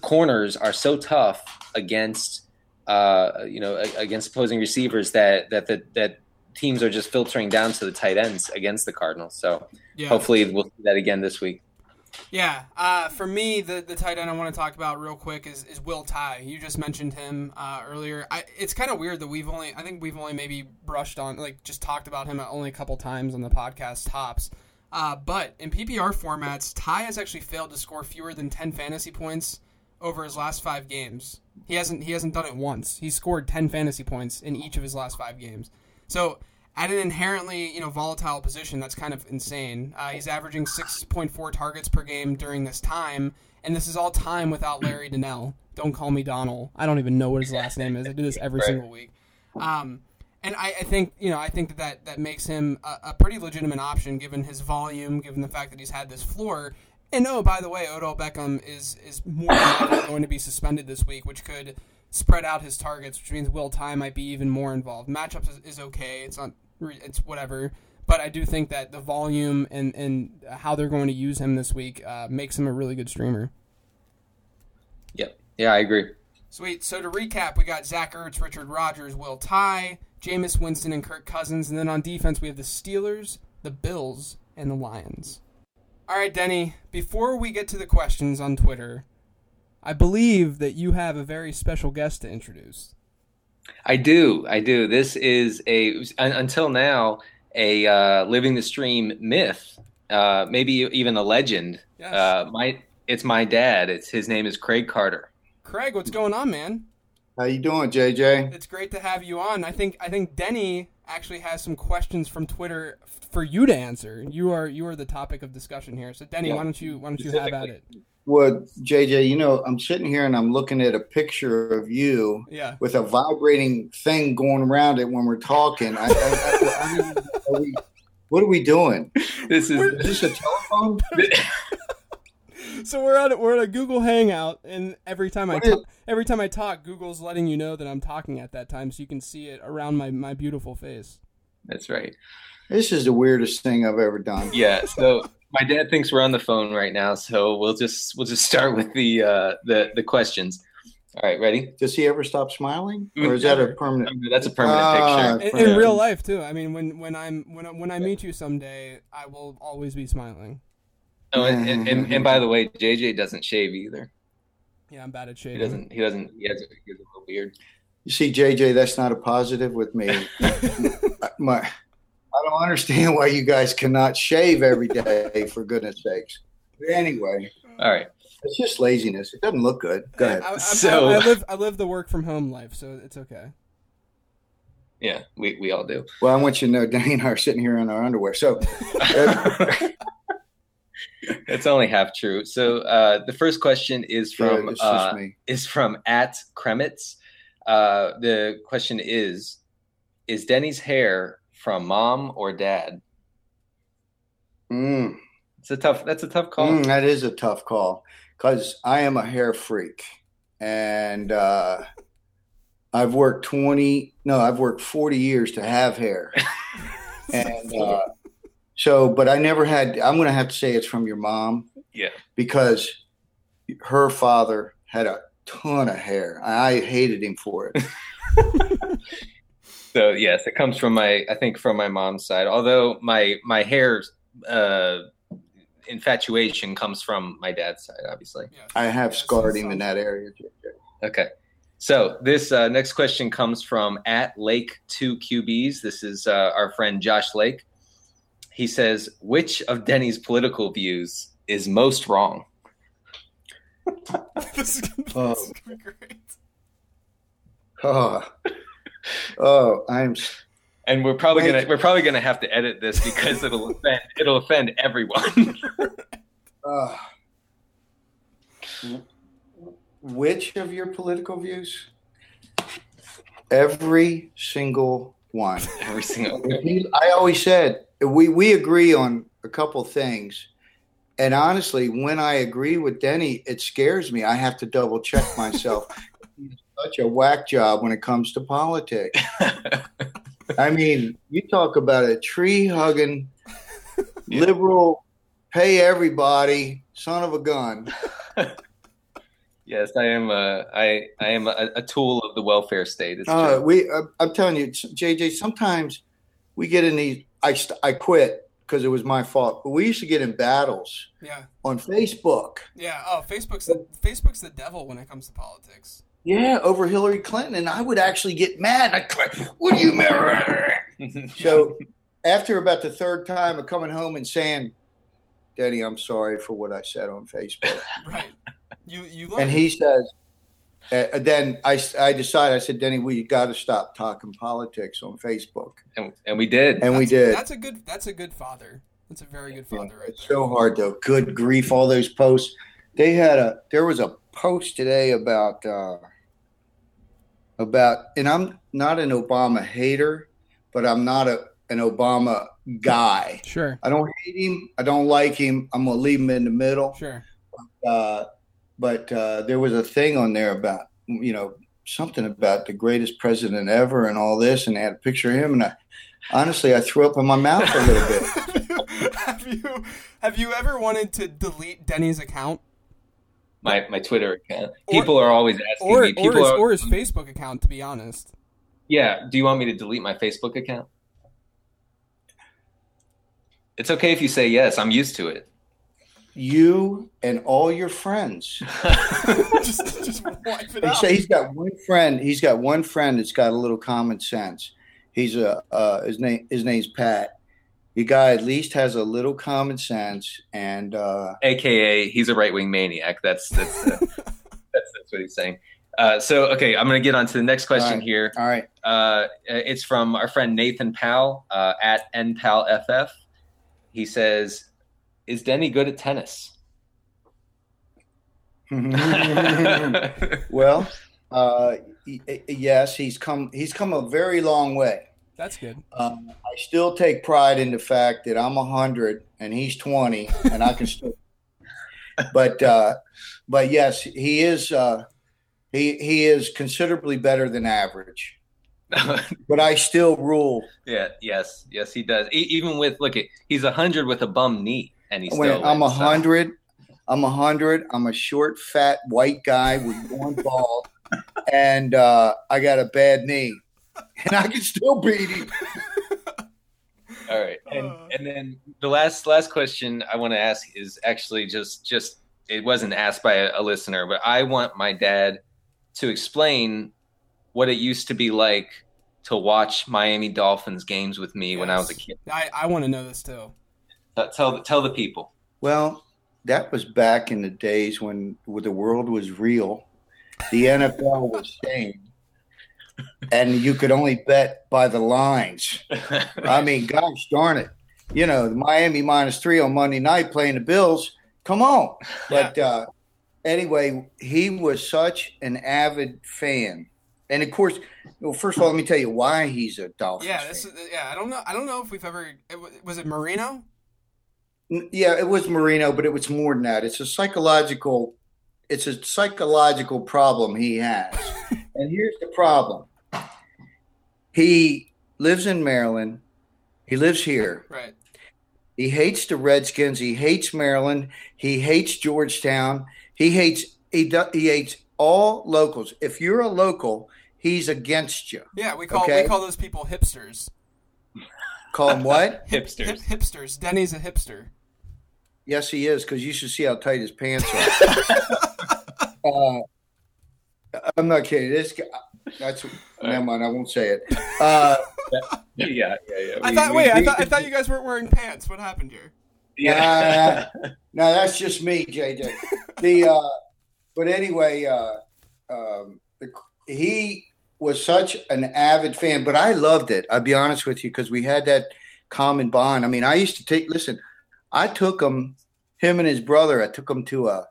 [0.01, 2.43] corners are so tough against
[2.87, 6.19] uh, you know against opposing receivers that that that, that
[6.57, 9.35] teams are just filtering down to the tight ends against the Cardinals.
[9.35, 10.09] So yeah.
[10.09, 11.61] hopefully we'll see that again this week.
[12.31, 15.45] Yeah, uh, for me, the the tight end I want to talk about real quick
[15.45, 16.41] is, is Will Tye.
[16.43, 18.25] You just mentioned him uh, earlier.
[18.31, 21.37] I, it's kind of weird that we've only I think we've only maybe brushed on
[21.37, 24.49] like just talked about him only a couple times on the podcast tops.
[24.91, 29.11] Uh, but in PPR formats, Tye has actually failed to score fewer than ten fantasy
[29.11, 29.59] points
[30.01, 31.41] over his last five games.
[31.65, 32.97] He hasn't he hasn't done it once.
[32.97, 35.71] He scored ten fantasy points in each of his last five games.
[36.07, 36.39] So
[36.75, 39.93] at an inherently you know volatile position, that's kind of insane.
[39.97, 44.49] Uh, he's averaging 6.4 targets per game during this time, and this is all time
[44.49, 45.55] without Larry Donnell.
[45.75, 46.69] Don't call me Donald.
[46.75, 48.07] I don't even know what his last name is.
[48.07, 48.67] I do this every right.
[48.67, 49.11] single week.
[49.55, 50.01] Um,
[50.43, 53.13] and I, I, think you know I think that that, that makes him a, a,
[53.13, 56.73] pretty legitimate option given his volume, given the fact that he's had this floor.
[57.11, 59.49] And oh, by the way, Odell Beckham is is more
[60.07, 61.75] going to be suspended this week, which could
[62.09, 65.09] spread out his targets, which means Will Tye might be even more involved.
[65.09, 67.71] Matchups is, is okay; it's not it's whatever.
[68.05, 71.55] But I do think that the volume and, and how they're going to use him
[71.55, 73.51] this week uh, makes him a really good streamer.
[75.15, 75.37] Yep.
[75.57, 76.11] Yeah, I agree.
[76.49, 76.85] Sweet.
[76.85, 81.25] So to recap, we got Zach Ertz, Richard Rodgers, Will Tye, Jameis Winston, and Kirk
[81.25, 81.69] Cousins.
[81.69, 85.41] And then on defense, we have the Steelers, the Bills, and the Lions.
[86.07, 89.03] All right, Denny, before we get to the questions on Twitter,
[89.83, 92.95] I believe that you have a very special guest to introduce.
[93.85, 94.45] I do.
[94.47, 94.87] I do.
[94.87, 97.19] This is a until now
[97.55, 101.79] a uh, living the stream myth, uh, maybe even a legend.
[101.99, 102.13] Yes.
[102.13, 103.89] Uh, my it's my dad.
[103.89, 105.31] It's his name is Craig Carter.
[105.63, 106.85] Craig, what's going on, man?
[107.37, 108.53] How you doing, JJ?
[108.53, 109.63] It's great to have you on.
[109.63, 112.99] I think I think Denny actually has some questions from Twitter
[113.31, 114.25] for you to answer.
[114.29, 116.13] You are you are the topic of discussion here.
[116.13, 116.55] So Denny, yeah.
[116.55, 117.83] why don't you why don't you have at it?
[118.27, 122.45] Well, JJ, you know, I'm sitting here and I'm looking at a picture of you
[122.49, 122.75] yeah.
[122.81, 125.97] with a vibrating thing going around it when we're talking.
[125.97, 127.13] I, I, I,
[127.49, 127.73] are we,
[128.27, 129.11] what are we doing?
[129.47, 130.99] This is, is this a telephone?
[132.83, 136.41] so we're at we're at a Google Hangout, and every time I talk, every time
[136.41, 139.21] I talk, Google's letting you know that I'm talking at that time, so you can
[139.21, 141.19] see it around my my beautiful face.
[141.63, 142.13] That's right.
[142.69, 144.49] This is the weirdest thing I've ever done.
[144.53, 144.83] Yeah.
[144.83, 148.45] So my dad thinks we're on the phone right now, so we'll just we'll just
[148.45, 150.63] start with the uh, the the questions.
[151.15, 151.73] All right, ready?
[151.79, 154.17] Does he ever stop smiling, or is that a permanent?
[154.29, 155.57] That's a permanent uh, picture.
[155.57, 156.41] In, in, real life too.
[156.41, 159.95] I mean, when when I'm when I, when I meet you someday, I will always
[159.95, 160.61] be smiling.
[161.33, 164.11] Oh, and, and, and, and by the way, JJ doesn't shave either.
[164.89, 165.59] Yeah, I'm bad at shaving.
[165.59, 165.91] He doesn't.
[165.91, 166.31] He doesn't.
[166.37, 167.57] He has, he has a little beard.
[168.05, 170.27] You see, JJ, that's not a positive with me.
[171.39, 171.67] My
[172.33, 176.39] I don't understand why you guys cannot shave every day, for goodness sakes.
[176.79, 177.51] But anyway.
[177.79, 178.07] All right.
[178.43, 179.33] It's just laziness.
[179.33, 180.03] It doesn't look good.
[180.15, 180.43] Go ahead.
[180.43, 183.51] I, so I, I, live I live the work from home life, so it's okay.
[184.99, 186.05] Yeah, we, we all do.
[186.21, 188.33] Well, I want you to know Danny and I are sitting here in our underwear.
[188.33, 188.59] So
[191.21, 192.45] it's only half true.
[192.45, 197.15] So uh, the first question is from yeah, uh, is from at Kremitz.
[197.67, 199.57] Uh, the question is:
[200.27, 203.01] Is Denny's hair from mom or dad?
[204.71, 205.17] Mm.
[205.59, 206.05] It's a tough.
[206.05, 206.69] That's a tough call.
[206.69, 208.05] Mm, that is a tough call
[208.37, 210.05] because I am a hair freak,
[210.61, 211.83] and uh,
[212.93, 214.15] I've worked twenty.
[214.23, 216.33] No, I've worked forty years to have hair,
[217.33, 217.99] and uh,
[218.75, 219.09] so.
[219.09, 219.99] But I never had.
[219.99, 221.69] I'm going to have to say it's from your mom.
[221.91, 222.89] Yeah, because
[223.81, 226.39] her father had a ton of hair.
[226.41, 227.83] I hated him for it.
[229.97, 232.47] so yes, it comes from my I think from my mom's side.
[232.47, 234.03] Although my my hair
[234.47, 234.99] uh,
[235.87, 238.45] infatuation comes from my dad's side, obviously.
[238.75, 240.29] I have scarred him in that area.
[241.03, 241.29] Okay.
[241.79, 245.81] So this uh, next question comes from at Lake Two QBs.
[245.81, 247.63] This is uh, our friend Josh Lake.
[248.53, 252.45] he says, "Which of Denny's political views is most wrong?"
[254.55, 255.29] this is gonna, Oh.
[255.33, 256.17] this is gonna be great.
[257.83, 258.23] Oh,
[259.37, 260.15] oh, I'm.
[260.87, 261.51] And we're probably Wait.
[261.51, 265.57] gonna we're probably gonna have to edit this because it'll offend it'll offend everyone.
[266.63, 266.97] Uh,
[270.01, 271.91] which of your political views?
[273.51, 275.61] Every single one.
[275.81, 276.41] Every single.
[276.93, 280.49] I always said we we agree on a couple things,
[281.17, 284.23] and honestly, when I agree with Denny, it scares me.
[284.23, 285.87] I have to double check myself.
[286.83, 289.19] He's such a whack job when it comes to politics.
[290.57, 293.29] I mean, you talk about a tree hugging
[294.27, 295.03] liberal,
[295.51, 297.93] pay everybody, son of a gun.
[299.69, 300.29] Yes, I am.
[300.29, 303.19] A, I I am a, a tool of the welfare state.
[303.19, 305.31] It's Uh, we, uh, I'm telling you, JJ.
[305.31, 306.03] Sometimes
[306.55, 307.25] we get in these.
[307.43, 309.65] I I quit because it was my fault.
[309.65, 312.59] But we used to get in battles Yeah, on Facebook.
[312.77, 313.03] yeah.
[313.05, 316.03] Oh, Facebook's the Facebook's the devil when it comes to politics.
[316.27, 318.93] Yeah, over Hillary Clinton, and I would actually get mad.
[318.93, 319.07] I'd
[319.59, 321.77] "What do you mean?" So
[322.25, 324.71] after about the third time of coming home and saying,
[325.57, 328.25] "Daddy, I'm sorry for what I said on Facebook," Right.
[328.85, 329.49] You you and learn.
[329.49, 330.11] he says,
[330.91, 332.55] uh, then I I decided.
[332.55, 336.83] I said, "Denny, we got to stop talking politics on Facebook," and, and we did.
[336.83, 337.35] and we That's- did.
[337.37, 337.85] That's a good.
[337.85, 338.81] That's a good father.
[339.09, 340.35] That's a very good Yeah, father, right it's there.
[340.35, 340.97] so hard though.
[341.01, 342.53] Good grief, all those posts.
[342.95, 345.97] They had a there was a post today about uh
[347.59, 350.29] about and I'm not an Obama hater,
[350.73, 352.47] but I'm not a an Obama
[352.81, 353.41] guy.
[353.45, 353.79] Sure.
[353.83, 354.69] I don't hate him.
[354.77, 355.69] I don't like him.
[355.73, 356.93] I'm gonna leave him in the middle.
[356.93, 357.23] Sure.
[357.85, 358.25] Uh,
[358.79, 363.17] but uh, there was a thing on there about you know something about the greatest
[363.19, 365.73] president ever and all this, and they had a picture of him, and I
[366.31, 369.15] honestly I threw up in my mouth a little bit.
[369.15, 369.83] have you
[370.21, 372.61] have you ever wanted to delete Denny's account
[373.67, 374.71] my my Twitter account.
[374.87, 376.09] Or- People are always asking or me.
[376.11, 377.61] or People his, are, or his Facebook account?
[377.63, 378.31] To be honest.
[378.87, 379.27] yeah.
[379.29, 380.87] Do you want me to delete my Facebook account?
[383.77, 384.77] It's okay if you say yes.
[384.77, 385.47] I'm used to it.
[386.33, 388.61] You and all your friends.
[389.63, 390.97] just just wipe it He out.
[390.97, 392.19] say he's got one friend.
[392.19, 394.71] He's got one friend that's got a little common sense.
[395.13, 397.36] He's a uh, his name his name's Pat.
[397.97, 402.53] The guy at least has a little common sense, and uh, AKA, he's a right
[402.53, 403.23] wing maniac.
[403.23, 405.57] That's that's, uh, that's that's what he's saying.
[405.97, 408.03] Uh, so okay, I'm gonna get on to the next question Right.
[408.03, 408.31] here.
[408.37, 413.09] all right, Uh, it's from our friend Nathan Powell uh, at npalff.
[413.93, 414.65] He says,
[415.25, 416.55] "Is Denny good at tennis?"
[420.51, 420.87] well,
[421.31, 421.77] uh,
[422.47, 425.06] yes, he's come he's come a very long way.
[425.37, 425.77] That's good.
[425.93, 430.63] Um, I still take pride in the fact that I'm hundred and he's twenty, and
[430.63, 431.13] I can still.
[432.33, 432.95] But uh,
[433.47, 434.71] but yes, he is.
[434.71, 435.03] Uh,
[435.71, 438.39] he he is considerably better than average.
[439.47, 440.63] But I still rule.
[440.85, 441.09] yeah.
[441.21, 441.65] Yes.
[441.71, 442.27] Yes, he does.
[442.33, 445.63] E- even with look at he's hundred with a bum knee, and he's When still.
[445.65, 446.51] I'm a so- hundred,
[447.07, 447.85] I'm a hundred.
[447.91, 450.87] I'm a short, fat, white guy with one ball,
[451.53, 453.53] and uh, I got a bad knee,
[454.25, 455.49] and I can still beat him.
[457.29, 458.07] All right, and Uh.
[458.17, 462.63] and then the last last question I want to ask is actually just just it
[462.63, 465.39] wasn't asked by a, a listener, but I want my dad
[465.95, 466.91] to explain
[467.51, 468.69] what it used to be like
[469.23, 472.17] to watch Miami Dolphins games with me when I was a kid.
[472.31, 473.51] I, I want to know this too.
[474.15, 475.33] Tell tell the, tell the people.
[475.59, 476.05] Well,
[476.45, 479.85] that was back in the days when, when the world was real.
[480.51, 481.99] The NFL was sane,
[483.31, 485.83] and you could only bet by the lines.
[486.43, 487.69] I mean, gosh darn it.
[488.13, 491.11] You know, the Miami minus three on Monday night playing the Bills.
[491.43, 491.95] Come on.
[492.29, 492.85] But uh,
[493.43, 496.87] anyway, he was such an avid fan.
[497.29, 497.79] And of course,
[498.21, 500.51] well, first of all, let me tell you why he's a Dolphins Yeah, fan.
[500.51, 501.09] is, yeah.
[501.11, 501.41] I don't know.
[501.45, 502.33] I don't know if we've ever.
[502.49, 503.63] it Was it Marino?
[504.69, 506.83] Yeah, it was Marino, but it was more than that.
[506.85, 508.15] It's a psychological
[508.69, 511.13] it's a psychological problem he has.
[511.75, 512.85] and here's the problem.
[514.37, 516.21] He lives in Maryland.
[516.85, 517.65] He lives here.
[517.69, 517.95] Right.
[518.75, 519.97] He hates the Redskins.
[519.97, 521.07] He hates Maryland.
[521.35, 522.85] He hates Georgetown.
[523.15, 525.95] He hates he do, he hates all locals.
[526.01, 528.43] If you're a local, he's against you.
[528.55, 529.23] Yeah, we call Okay.
[529.23, 530.49] we call those people hipsters.
[531.71, 532.47] Call him what?
[532.49, 533.01] Hipsters.
[533.01, 533.59] hip- hipsters.
[533.59, 534.49] Denny's a hipster.
[535.47, 539.17] Yes, he is, because you should see how tight his pants are.
[539.25, 539.61] uh,
[540.95, 541.49] I'm not kidding.
[541.49, 541.85] This guy,
[542.39, 542.65] that's
[543.01, 543.43] never mind.
[543.43, 544.01] I won't say it.
[544.39, 544.75] Uh,
[545.55, 546.35] yeah, yeah, yeah.
[546.43, 546.69] I We- thought.
[546.71, 547.19] we- Wait, I we- thought.
[547.21, 548.47] I thought you guys weren't wearing pants.
[548.49, 549.11] What happened here?
[549.57, 550.49] Yeah.
[550.93, 552.33] no, that's just me, JJ.
[552.81, 553.19] The uh,
[553.95, 554.97] but anyway, uh,
[555.49, 556.31] um, the,
[556.67, 557.25] he
[557.57, 560.05] was such an avid fan, but I loved it.
[560.11, 561.65] I'll be honest with you because we had that
[562.09, 562.85] common bond.
[562.85, 563.67] I mean, I used to take.
[563.71, 563.99] Listen,
[564.51, 565.35] I took him,
[565.77, 566.61] him and his brother.
[566.61, 567.47] I took him to a,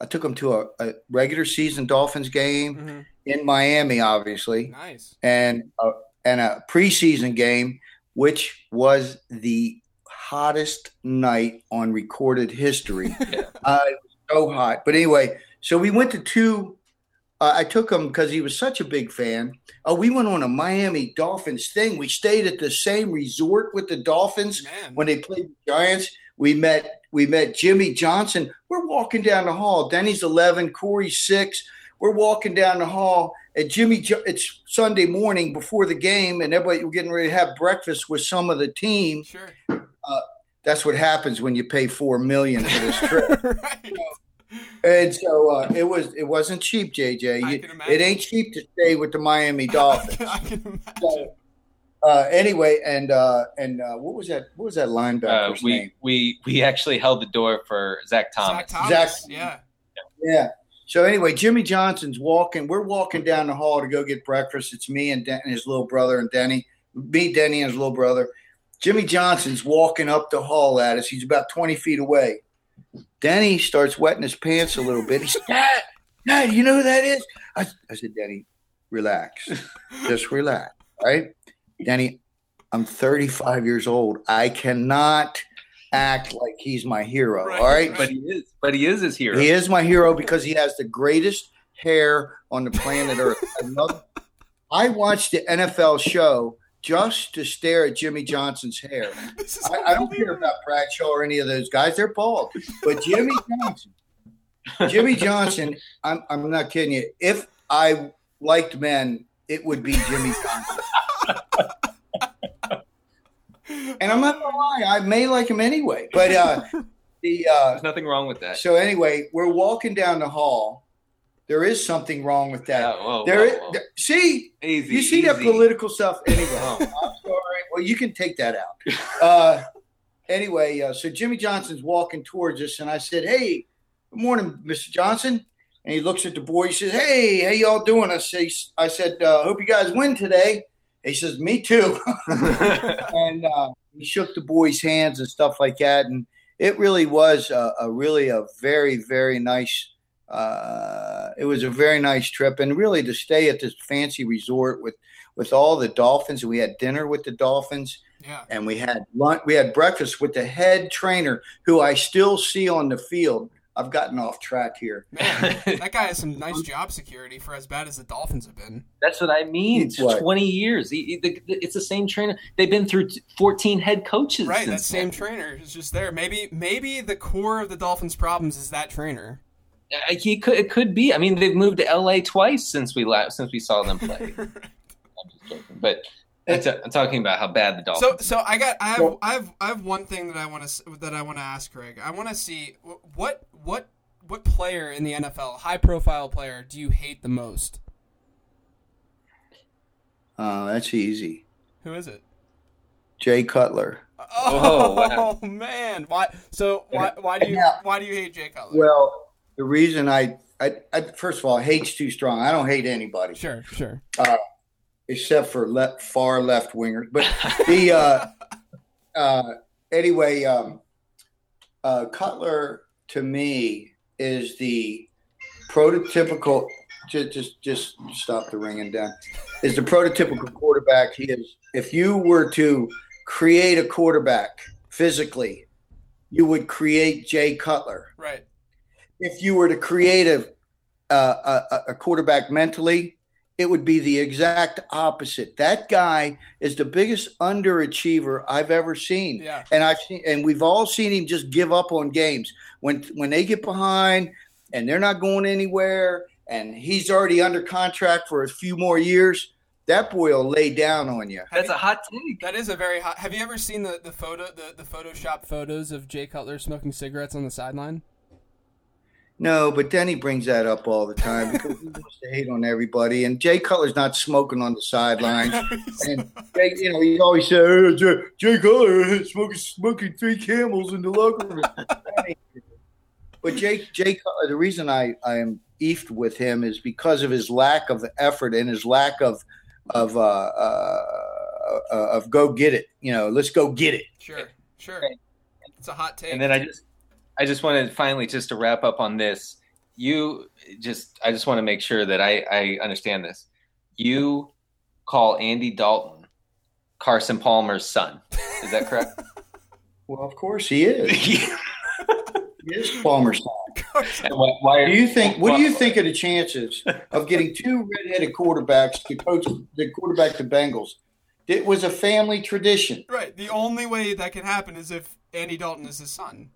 [0.00, 5.16] I took him to a, a regular season Dolphins game hmm in Miami, obviously Nice.
[5.22, 5.90] and a,
[6.24, 7.78] and a preseason game,
[8.14, 13.14] which was the hottest night on recorded history.
[13.30, 13.44] Yeah.
[13.64, 14.84] Uh, it was so hot.
[14.84, 16.76] But anyway, so we went to two.
[17.40, 19.52] Uh, I took him because he was such a big fan.
[19.84, 21.98] Oh, we went on a Miami Dolphins thing.
[21.98, 24.94] We stayed at the same resort with the Dolphins Man.
[24.94, 26.08] when they played the Giants.
[26.38, 28.52] We met we met Jimmy Johnson.
[28.68, 29.88] We're walking down the hall.
[29.88, 31.62] Denny's eleven, Corey's six.
[31.98, 34.00] We're walking down the hall, and Jimmy.
[34.00, 38.08] Jo- It's Sunday morning before the game, and everybody we're getting ready to have breakfast
[38.10, 39.24] with some of the team.
[39.24, 39.48] Sure.
[40.64, 43.42] That's what happens when you pay four million for this trip.
[43.62, 43.92] right.
[44.82, 46.12] and so uh, it was.
[46.14, 47.22] It wasn't cheap, JJ.
[47.50, 50.20] You- it ain't cheap to stay with the Miami Dolphins.
[50.28, 50.80] I can imagine.
[51.00, 51.34] So,
[52.02, 54.46] uh, anyway, and uh, and uh, what was that?
[54.56, 55.92] What was that Uh, linebacker's we name?
[56.02, 58.68] we we actually held the door for Zach Thomas.
[58.68, 58.90] Zach Thomas.
[59.22, 59.58] Zach- Yeah.
[60.20, 60.48] Yeah.
[60.86, 62.68] So anyway, Jimmy Johnson's walking.
[62.68, 64.72] We're walking down the hall to go get breakfast.
[64.72, 66.66] It's me and, Den- and his little brother and Denny.
[66.94, 68.28] Me, Denny, and his little brother.
[68.80, 71.08] Jimmy Johnson's walking up the hall at us.
[71.08, 72.42] He's about twenty feet away.
[73.20, 75.22] Denny starts wetting his pants a little bit.
[75.22, 75.82] He said, "Dad,
[76.26, 78.44] Dad, you know who that is?" I, I said, "Denny,
[78.90, 79.48] relax,
[80.08, 80.72] just relax,
[81.02, 81.32] Right?
[81.84, 82.20] Denny,
[82.72, 84.18] I'm 35 years old.
[84.28, 85.42] I cannot
[85.92, 87.46] act like he's my hero.
[87.46, 87.98] Right, all right, right.
[87.98, 88.44] But he is.
[88.60, 89.38] But he is his hero.
[89.38, 93.42] he is my hero because he has the greatest hair on the planet Earth.
[93.62, 94.04] I, love,
[94.70, 99.10] I watched the NFL show just to stare at Jimmy Johnson's hair.
[99.70, 102.50] I, I don't care about Bradshaw or any of those guys; they're bald.
[102.82, 103.92] But Jimmy Johnson,
[104.88, 107.10] Jimmy Johnson, I'm I'm not kidding you.
[107.20, 110.84] If I liked men, it would be Jimmy Johnson.
[114.00, 116.08] And I'm not gonna lie, I may like him anyway.
[116.12, 116.62] But uh,
[117.22, 118.56] the uh, There's nothing wrong with that.
[118.58, 120.84] so anyway, we're walking down the hall.
[121.48, 122.80] There is something wrong with that.
[122.80, 123.72] Yeah, whoa, There whoa, is- whoa.
[123.72, 124.94] there- see, Easy.
[124.94, 126.46] you see that political stuff anyway.
[126.50, 126.76] Oh.
[126.80, 127.60] I'm sorry.
[127.72, 128.76] Well, you can take that out.
[129.22, 129.62] Uh,
[130.28, 133.66] anyway, uh, so Jimmy Johnson's walking towards us, and I said, "Hey,
[134.10, 134.90] good morning, Mr.
[134.90, 135.44] Johnson."
[135.84, 136.66] And he looks at the boy.
[136.68, 140.16] He says, "Hey, how y'all doing?" I say, "I said, uh, hope you guys win
[140.16, 140.64] today."
[141.06, 146.06] He says, "Me too." and uh, he shook the boys' hands and stuff like that.
[146.06, 146.26] And
[146.58, 149.92] it really was a, a really a very very nice.
[150.28, 154.82] Uh, it was a very nice trip, and really to stay at this fancy resort
[154.82, 154.96] with
[155.36, 156.44] with all the dolphins.
[156.44, 158.40] We had dinner with the dolphins, Yeah.
[158.50, 159.42] and we had lunch.
[159.46, 163.50] We had breakfast with the head trainer, who I still see on the field.
[163.78, 165.04] I've gotten off track here.
[165.12, 168.56] Man, that guy has some nice job security for as bad as the Dolphins have
[168.56, 168.84] been.
[169.02, 169.82] That's what I mean.
[169.82, 170.18] It's What?
[170.20, 170.90] 20 years.
[170.90, 172.38] He- he- the- the- It's the same trainer.
[172.56, 174.46] They've been through 14 head coaches.
[174.46, 175.10] Right, that same then.
[175.10, 176.10] trainer is just there.
[176.10, 179.42] Maybe maybe the core of the Dolphins' problems is that trainer.
[179.92, 180.54] Uh, He could.
[180.54, 181.12] It could be.
[181.14, 184.34] I mean, they've moved to LA twice since we la- since we saw them play.
[184.38, 184.50] I'm
[185.30, 186.02] just joking, but
[186.48, 188.26] I'm, t- I'm talking about how bad the so Dolphins.
[188.26, 190.46] so so I got I have Well- I have I have one thing that I
[190.46, 192.00] want to that I want to ask Craig.
[192.02, 192.76] I want to see
[193.14, 193.88] what what
[194.28, 197.80] what player in the NFL, high profile player, do you hate the most?
[200.38, 201.46] Uh, that's easy.
[201.84, 202.22] Who is it?
[203.20, 204.00] Jay Cutler.
[204.36, 205.38] Oh, wow.
[205.46, 206.34] man, why?
[206.52, 207.78] So why why do you Yeah.
[207.82, 208.78] why do you hate Jay Cutler?
[208.78, 212.40] Well, the reason I, I, I first of all, hate's too strong.
[212.40, 213.34] I don't hate anybody.
[213.34, 214.02] sure, sure.
[215.08, 217.06] except for left, far left wingers.
[217.10, 217.26] But
[217.66, 218.26] the uh,
[219.18, 219.54] uh,
[219.90, 220.80] anyway, um,
[221.82, 225.08] uh, Cutler to me is the
[225.70, 226.68] prototypical.
[227.08, 229.12] Just, just, just stop the ringing down.
[229.62, 231.14] Is the prototypical quarterback.
[231.14, 231.56] He is.
[231.72, 232.88] If you were to
[233.26, 235.66] create a quarterback physically,
[236.30, 238.12] you would create Jay Cutler.
[238.16, 238.44] Right.
[239.20, 240.52] If you were to create a
[241.10, 243.15] a, a, a quarterback mentally,
[243.58, 245.56] it would be the exact opposite.
[245.56, 249.42] That guy is the biggest underachiever I've ever seen.
[249.42, 249.64] Yeah.
[249.72, 253.30] And I've seen, and we've all seen him just give up on games when when
[253.30, 254.30] they get behind
[254.72, 259.52] and they're not going anywhere, and he's already under contract for a few more years.
[259.86, 261.42] That boy will lay down on you.
[261.52, 262.40] That's a hot take.
[262.40, 263.18] That is a very hot.
[263.18, 266.90] Have you ever seen the, the photo the, the Photoshop photos of Jay Cutler smoking
[266.92, 268.02] cigarettes on the sideline?
[269.38, 272.64] No, but Denny brings that up all the time because he wants to hate on
[272.64, 273.24] everybody.
[273.24, 275.52] And Jay Cutler's not smoking on the sidelines.
[276.08, 280.94] and Jay, you know, he always said, hey, Jay, Jay Cutler smoking smoking three camels
[280.94, 281.62] in the locker room.
[283.42, 287.30] but Jay Jay Cutler, the reason I I am eefed with him is because of
[287.30, 289.44] his lack of effort and his lack of
[289.90, 292.86] of uh, uh, uh of go get it.
[293.02, 294.04] You know, let's go get it.
[294.18, 295.02] Sure, sure.
[295.78, 296.32] It's a hot take.
[296.32, 296.85] And then I just
[297.38, 299.56] I just wanted finally just to wrap up on this.
[299.96, 303.46] You just I just want to make sure that I, I understand this.
[303.96, 304.50] You
[305.06, 306.26] call Andy Dalton
[306.98, 308.20] Carson Palmer's son.
[308.62, 309.20] Is that correct?
[310.06, 311.10] well, of course he is.
[311.10, 313.52] he is Palmer's son.
[314.28, 315.38] Why, why do you think?
[315.38, 316.82] What do you think of the chances
[317.12, 320.90] of getting two redheaded quarterbacks to coach the quarterback the Bengals?
[321.46, 323.04] It was a family tradition.
[323.08, 323.36] Right.
[323.36, 326.50] The only way that can happen is if Andy Dalton is his son.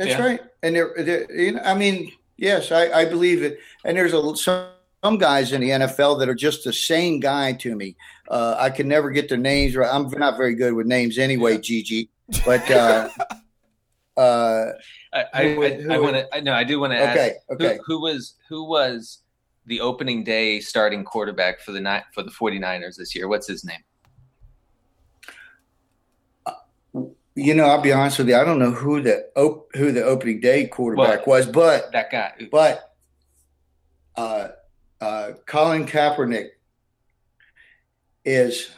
[0.00, 0.26] That's yeah.
[0.26, 0.40] right.
[0.62, 3.58] And there, there, you know, I mean, yes, I, I believe it.
[3.84, 4.68] And there's a some,
[5.04, 7.96] some guys in the NFL that are just the same guy to me.
[8.26, 9.92] Uh, I can never get their names right.
[9.92, 12.08] I'm not very good with names anyway, JJ.
[12.46, 13.10] But uh,
[14.16, 14.72] uh,
[15.12, 16.40] I, I, I, I want to.
[16.40, 17.18] No, I do want to ask.
[17.18, 17.34] Okay.
[17.50, 17.78] Okay.
[17.84, 19.18] Who, who, was who was
[19.66, 23.28] the opening day starting quarterback for the night for the 49ers this year?
[23.28, 23.84] What's his name?
[27.34, 28.36] You know, I'll be honest with you.
[28.36, 32.10] I don't know who the op- who the opening day quarterback well, was, but that
[32.10, 32.32] guy.
[32.50, 32.94] But
[34.16, 34.48] uh,
[35.00, 36.48] uh, Colin Kaepernick
[38.24, 38.70] is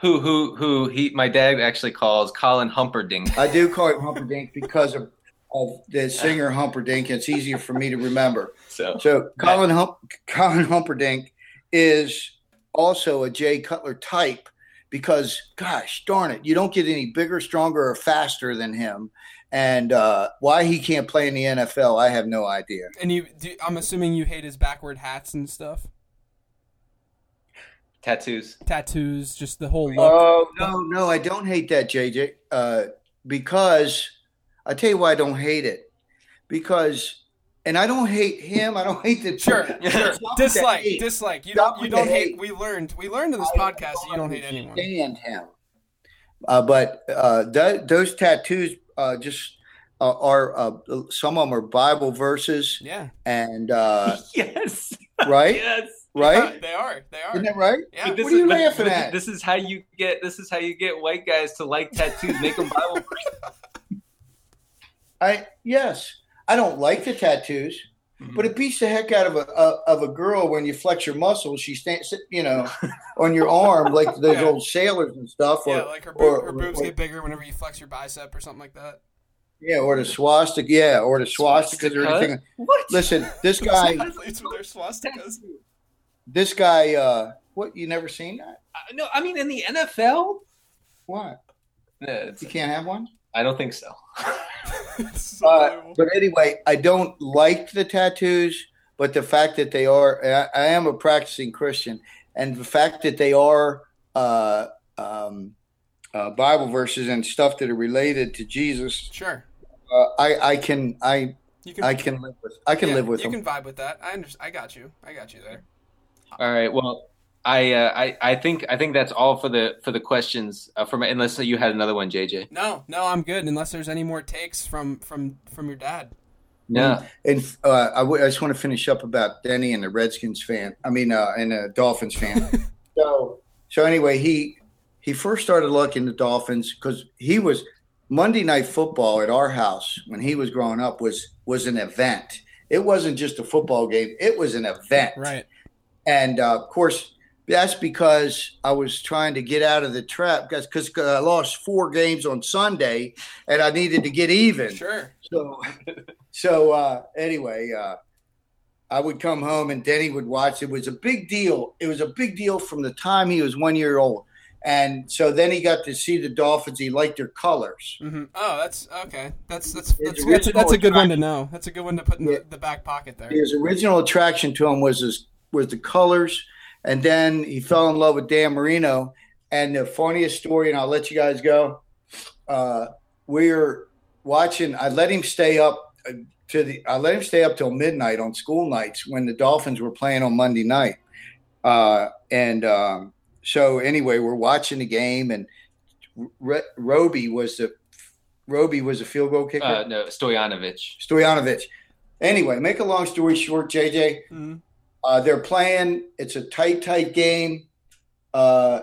[0.00, 1.10] who who who he.
[1.10, 3.36] My dad actually calls Colin Humperdink.
[3.36, 5.10] I do call him Humperdink because of
[5.54, 7.10] of the singer Humperdink.
[7.10, 8.54] It's easier for me to remember.
[8.68, 9.96] So, so Colin Hump,
[10.26, 11.30] Colin Humperdink
[11.72, 12.32] is
[12.72, 14.48] also a Jay Cutler type
[14.94, 19.10] because gosh darn it you don't get any bigger stronger or faster than him.
[19.50, 22.84] And uh, why he can't play in the nfl i have no idea.
[23.02, 25.88] And you do, i'm assuming you hate his backward hats and stuff?
[28.02, 28.56] Tattoos.
[28.66, 29.98] Tattoos just the whole look.
[29.98, 32.84] Oh no no i don't hate that jj uh,
[33.26, 34.08] because
[34.64, 35.92] i tell you why i don't hate it.
[36.46, 37.23] Because
[37.66, 38.76] and I don't hate him.
[38.76, 40.12] I don't hate the sure, sure.
[40.36, 41.46] dislike, dislike.
[41.46, 42.28] You don't, you don't hate.
[42.28, 42.38] hate.
[42.38, 44.76] We learned, we learned in this I podcast you don't hate anyone.
[44.76, 45.44] Stand him,
[46.46, 49.56] uh, but uh, th- those tattoos uh, just
[50.00, 50.72] uh, are uh,
[51.10, 52.78] some of them are Bible verses.
[52.82, 54.92] Yeah, and uh, yes,
[55.26, 55.88] right, yes.
[56.16, 57.00] Right, they are.
[57.10, 57.32] They are.
[57.32, 57.80] Isn't that right?
[57.92, 58.10] Yeah.
[58.10, 59.12] What are you but, laughing but at?
[59.12, 60.22] This is how you get.
[60.22, 62.40] This is how you get white guys to like tattoos.
[62.40, 63.04] Make them Bible.
[65.20, 66.20] I yes.
[66.48, 67.80] I don't like the tattoos,
[68.20, 68.34] mm-hmm.
[68.36, 71.06] but it beats the heck out of a, a, of a girl when you flex
[71.06, 71.60] your muscles.
[71.60, 72.68] She stands, you know,
[73.18, 74.44] on your arm like those yeah.
[74.44, 75.66] old sailors and stuff.
[75.66, 77.88] Or, yeah, like her, boob, or, her boobs or, get bigger whenever you flex your
[77.88, 79.00] bicep or something like that.
[79.60, 80.70] Yeah, or the swastika.
[80.70, 82.38] Yeah, or the swastikas or anything.
[82.56, 82.84] What?
[82.90, 83.94] Listen, this guy.
[83.94, 85.38] Athletes with their swastikas.
[86.26, 86.94] This guy.
[86.94, 87.74] uh What?
[87.76, 88.60] You never seen that?
[88.74, 90.40] Uh, no, I mean in the NFL.
[91.06, 91.40] What?
[92.00, 93.08] No, you can't have one.
[93.34, 93.92] I don't think so.
[95.14, 98.66] so uh, but anyway, I don't like the tattoos,
[98.96, 102.00] but the fact that they are, I, I am a practicing Christian,
[102.36, 103.82] and the fact that they are
[104.14, 104.66] uh,
[104.96, 105.54] um,
[106.14, 108.94] uh, Bible verses and stuff that are related to Jesus.
[108.94, 109.44] Sure.
[109.92, 113.24] Uh, I I can I can, I can live with I can yeah, live with
[113.24, 113.42] you them.
[113.42, 113.98] can vibe with that.
[114.02, 114.46] I understand.
[114.46, 114.92] I got you.
[115.02, 115.64] I got you there.
[116.38, 116.72] All right.
[116.72, 117.08] Well,
[117.44, 120.84] I, uh, I I think I think that's all for the for the questions uh,
[120.84, 122.50] from unless you had another one, JJ.
[122.50, 123.44] No, no, I'm good.
[123.44, 126.10] Unless there's any more takes from from from your dad.
[126.68, 129.90] No, and uh, I, w- I just want to finish up about Denny and the
[129.90, 130.74] Redskins fan.
[130.84, 132.48] I mean, uh, and the Dolphins fan.
[132.96, 134.56] so so anyway, he
[135.00, 137.62] he first started looking at Dolphins because he was
[138.08, 142.40] Monday Night Football at our house when he was growing up was was an event.
[142.70, 145.12] It wasn't just a football game; it was an event.
[145.18, 145.44] Right.
[146.06, 147.13] And uh, of course,
[147.46, 151.64] that's because I was trying to get out of the trap because because I lost
[151.64, 153.14] four games on Sunday
[153.46, 154.74] and I needed to get even.
[154.74, 155.12] Sure.
[155.30, 155.60] So,
[156.30, 157.96] so uh, anyway, uh,
[158.90, 160.62] I would come home and Denny would watch.
[160.62, 161.74] It was a big deal.
[161.80, 164.24] It was a big deal from the time he was one year old.
[164.66, 166.78] And so then he got to see the Dolphins.
[166.78, 167.98] He liked their colors.
[168.00, 168.24] Mm-hmm.
[168.34, 169.32] Oh, that's okay.
[169.46, 171.50] That's that's that's, that's, that's, a good one to know.
[171.52, 173.28] That's a good one to put in the, the back pocket there.
[173.28, 176.46] His original attraction to him was his was the colors
[176.84, 179.14] and then he fell in love with Dan Marino.
[179.52, 181.80] And the funniest story, and I'll let you guys go.
[182.48, 182.86] Uh,
[183.28, 183.86] we're
[184.24, 184.74] watching.
[184.74, 186.12] I let him stay up uh,
[186.48, 186.84] to the.
[186.86, 190.24] I let him stay up till midnight on school nights when the Dolphins were playing
[190.24, 190.96] on Monday night.
[191.62, 193.12] Uh, and um,
[193.44, 195.46] so anyway, we're watching the game, and
[196.40, 197.74] Re- Roby was the
[198.48, 199.64] Roby was a field goal kicker.
[199.64, 200.96] Uh, no, Stoyanovich.
[201.00, 201.62] Stoyanovich.
[202.20, 204.60] anyway, make a long story short, JJ, Mhm.
[205.04, 206.04] Uh, they're playing.
[206.18, 207.66] It's a tight, tight game.
[208.32, 208.82] Uh,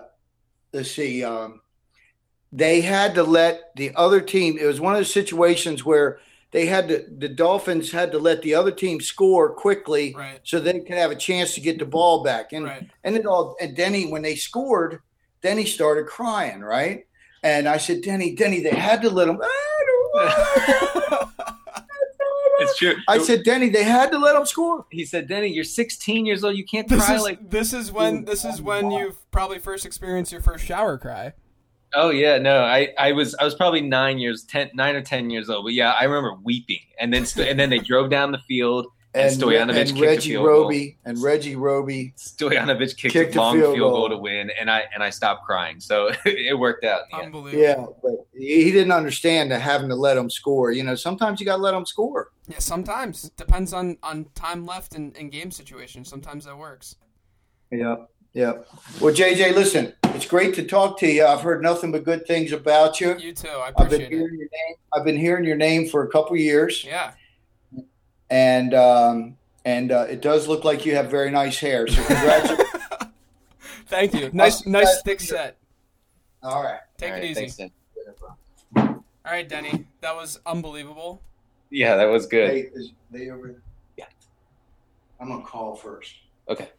[0.73, 1.23] let's see.
[1.23, 1.61] Um,
[2.51, 4.57] they had to let the other team.
[4.59, 6.19] It was one of the situations where
[6.51, 7.05] they had to.
[7.17, 10.39] The Dolphins had to let the other team score quickly Right.
[10.43, 12.51] so they could have a chance to get the ball back.
[12.53, 12.89] And Right.
[13.03, 13.55] and it all.
[13.61, 14.99] And Denny, when they scored,
[15.41, 16.61] Denny started crying.
[16.61, 17.05] Right.
[17.43, 19.41] And I said, Denny, Denny, they had to let him.
[22.61, 22.95] It's true.
[23.07, 24.85] I said, Denny, they had to let him score.
[24.91, 26.55] he said, Denny, you're 16 years old.
[26.55, 27.49] You can't This cry is like.
[27.49, 31.33] this is when this is when you probably first experienced your first shower cry.
[31.93, 35.29] Oh yeah, no, I, I was I was probably nine years, ten, nine or ten
[35.29, 35.65] years old.
[35.65, 39.31] But yeah, I remember weeping, and then and then they drove down the field, and,
[39.41, 40.61] Stoyanovich and kicked Reggie a field goal.
[40.63, 42.13] Roby and Reggie Roby.
[42.17, 43.99] Stoyanovich kicked, Kicked a a long field field, goal.
[44.07, 44.09] goal.
[44.09, 47.01] to win, and I and I stopped crying, so it worked out.
[47.11, 47.25] in the end.
[47.35, 47.61] Unbelievable.
[47.63, 50.71] Yeah, but he he didn't understand that having to let them score.
[50.71, 52.31] You know, sometimes you got to let them score.
[52.47, 56.05] Yeah, sometimes depends on on time left and, and game situation.
[56.05, 56.95] Sometimes that works.
[57.71, 57.95] Yeah,
[58.33, 58.53] yeah.
[58.99, 61.25] Well, JJ, listen, it's great to talk to you.
[61.25, 63.17] I've heard nothing but good things about you.
[63.17, 63.47] You too.
[63.49, 64.11] I I've been appreciate it.
[64.17, 64.75] hearing your name.
[64.93, 67.11] I've been hearing your name for a couple years, Yeah.
[68.31, 71.87] And um, and uh, it does look like you have very nice hair.
[71.87, 72.69] So congratulations.
[73.87, 74.29] Thank you.
[74.33, 74.71] Nice, Awesome.
[74.71, 75.57] nice thick set.
[76.41, 76.79] All right.
[76.97, 77.47] Take All it easy.
[77.49, 77.73] thanks,
[78.77, 79.85] All right, Denny.
[79.99, 81.21] That was unbelievable.
[81.69, 82.49] Yeah, that was good.
[82.49, 83.61] Hey, is they over there?
[83.97, 84.05] Yeah.
[85.19, 86.15] I'm gonna call first.
[86.49, 86.69] Okay,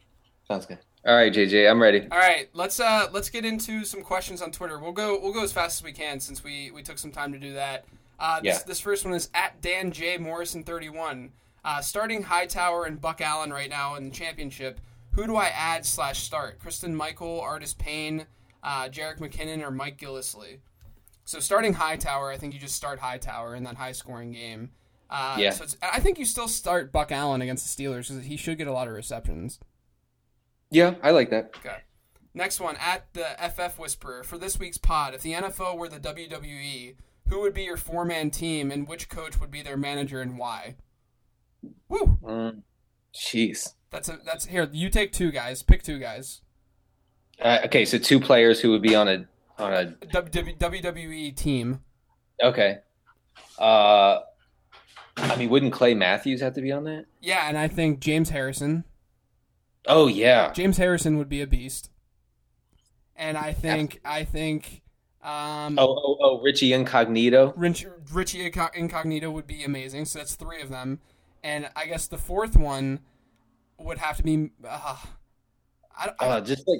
[0.47, 0.79] sounds good.
[1.05, 2.07] All right, JJ, I'm ready.
[2.11, 4.79] All right, let's uh let's get into some questions on Twitter.
[4.79, 7.31] We'll go we'll go as fast as we can since we we took some time
[7.33, 7.85] to do that.
[8.19, 8.63] Uh, this Yeah.
[8.67, 11.31] this first one is at Dan J Morrison thirty one.
[11.65, 14.79] Uh, starting Hightower and Buck Allen right now in the championship.
[15.13, 16.59] Who do I add slash start?
[16.59, 18.25] Christine Michael, Artis Payne,
[18.63, 20.59] uh, Jerick McKinnon, or Mike Gillislee?
[21.25, 24.71] So starting Hightower, I think you just start Hightower in that high scoring game.
[25.09, 25.51] Uh, Yeah.
[25.51, 28.57] So it's, I think you still start Buck Allen against the Steelers because he should
[28.57, 29.59] get a lot of receptions.
[30.69, 31.51] Yeah, I like that.
[31.57, 31.77] Okay.
[32.33, 35.13] Next one at the FF Whisperer for this week's pod.
[35.13, 36.95] If the NFL were the WWE,
[37.29, 40.37] who would be your four man team and which coach would be their manager and
[40.37, 40.75] why?
[41.89, 42.17] Woo!
[42.23, 42.61] Mm,
[43.15, 43.73] Jeez.
[43.91, 44.67] That's a that's here.
[44.71, 45.61] You take two guys.
[45.63, 46.41] Pick two guys.
[47.41, 49.25] Uh, okay, so two players who would be on a
[49.59, 51.81] on a W- WWE team.
[52.41, 52.77] okay.
[53.59, 54.19] Uh,
[55.17, 57.05] I mean, wouldn't Clay Matthews have to be on that?
[57.21, 58.83] Yeah, and I think James Harrison.
[59.87, 60.51] Oh yeah.
[60.53, 61.89] James Harrison would be a beast.
[63.15, 64.81] And I think I think
[65.21, 67.53] um, Oh oh oh, Richie Incognito.
[67.55, 70.05] Rich, Richie Incognito would be amazing.
[70.05, 70.99] So that's three of them,
[71.43, 72.99] and I guess the fourth one
[73.79, 74.51] would have to be.
[74.67, 74.97] Uh,
[75.97, 76.79] I, I, Uh, just like.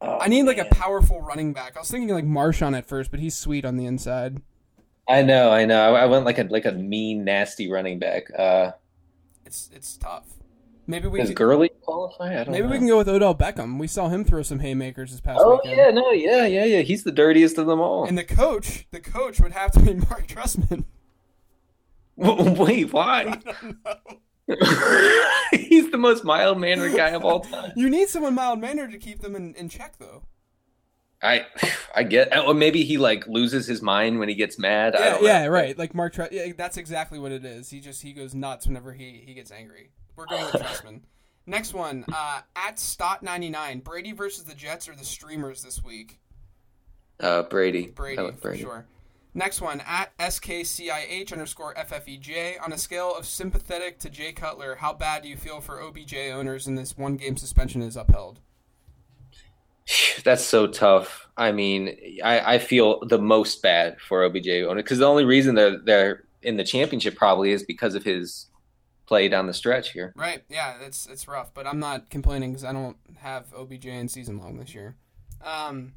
[0.00, 1.76] oh, I need like a powerful running back.
[1.76, 4.42] I was thinking like Marshawn at first, but he's sweet on the inside.
[5.08, 5.94] I know, I know.
[5.94, 8.24] I I went like a like a mean, nasty running back.
[8.38, 8.72] Uh,
[9.44, 10.26] It's it's tough.
[10.86, 12.40] Maybe we does could, Gurley qualify?
[12.40, 12.70] I don't maybe know.
[12.72, 13.78] we can go with Odell Beckham.
[13.78, 15.76] We saw him throw some haymakers this past Oh weekend.
[15.76, 16.80] yeah, no, yeah, yeah, yeah.
[16.80, 18.04] He's the dirtiest of them all.
[18.04, 20.84] And the coach, the coach would have to be Mark Trestman.
[22.56, 23.38] Wait, why?
[25.52, 27.72] He's the most mild mannered guy of all time.
[27.76, 30.22] You need someone mild mannered to keep them in, in check, though.
[31.22, 31.46] I,
[31.96, 34.94] I get, or maybe he like loses his mind when he gets mad.
[34.96, 35.48] I Yeah, don't know.
[35.48, 35.78] right.
[35.78, 37.70] Like Mark, Tre- yeah, that's exactly what it is.
[37.70, 39.90] He just he goes nuts whenever he he gets angry.
[40.16, 41.02] We're going with Trestman.
[41.46, 45.82] Next one, uh, at Stott ninety nine, Brady versus the Jets or the Streamers this
[45.82, 46.20] week.
[47.20, 47.86] Uh, Brady.
[47.88, 48.86] Brady, for sure.
[49.34, 52.62] Next one, at SKCIH underscore FFEJ.
[52.62, 56.14] On a scale of sympathetic to Jay Cutler, how bad do you feel for OBJ
[56.32, 58.40] owners in this one game suspension is upheld?
[60.24, 61.28] That's so tough.
[61.36, 65.54] I mean, I, I feel the most bad for OBJ owner because the only reason
[65.54, 68.48] they're they're in the championship probably is because of his
[69.06, 70.12] play down the stretch here.
[70.14, 70.42] Right.
[70.50, 74.38] Yeah, it's it's rough, but I'm not complaining because I don't have OBJ in season
[74.38, 74.96] long this year.
[75.42, 75.94] Um,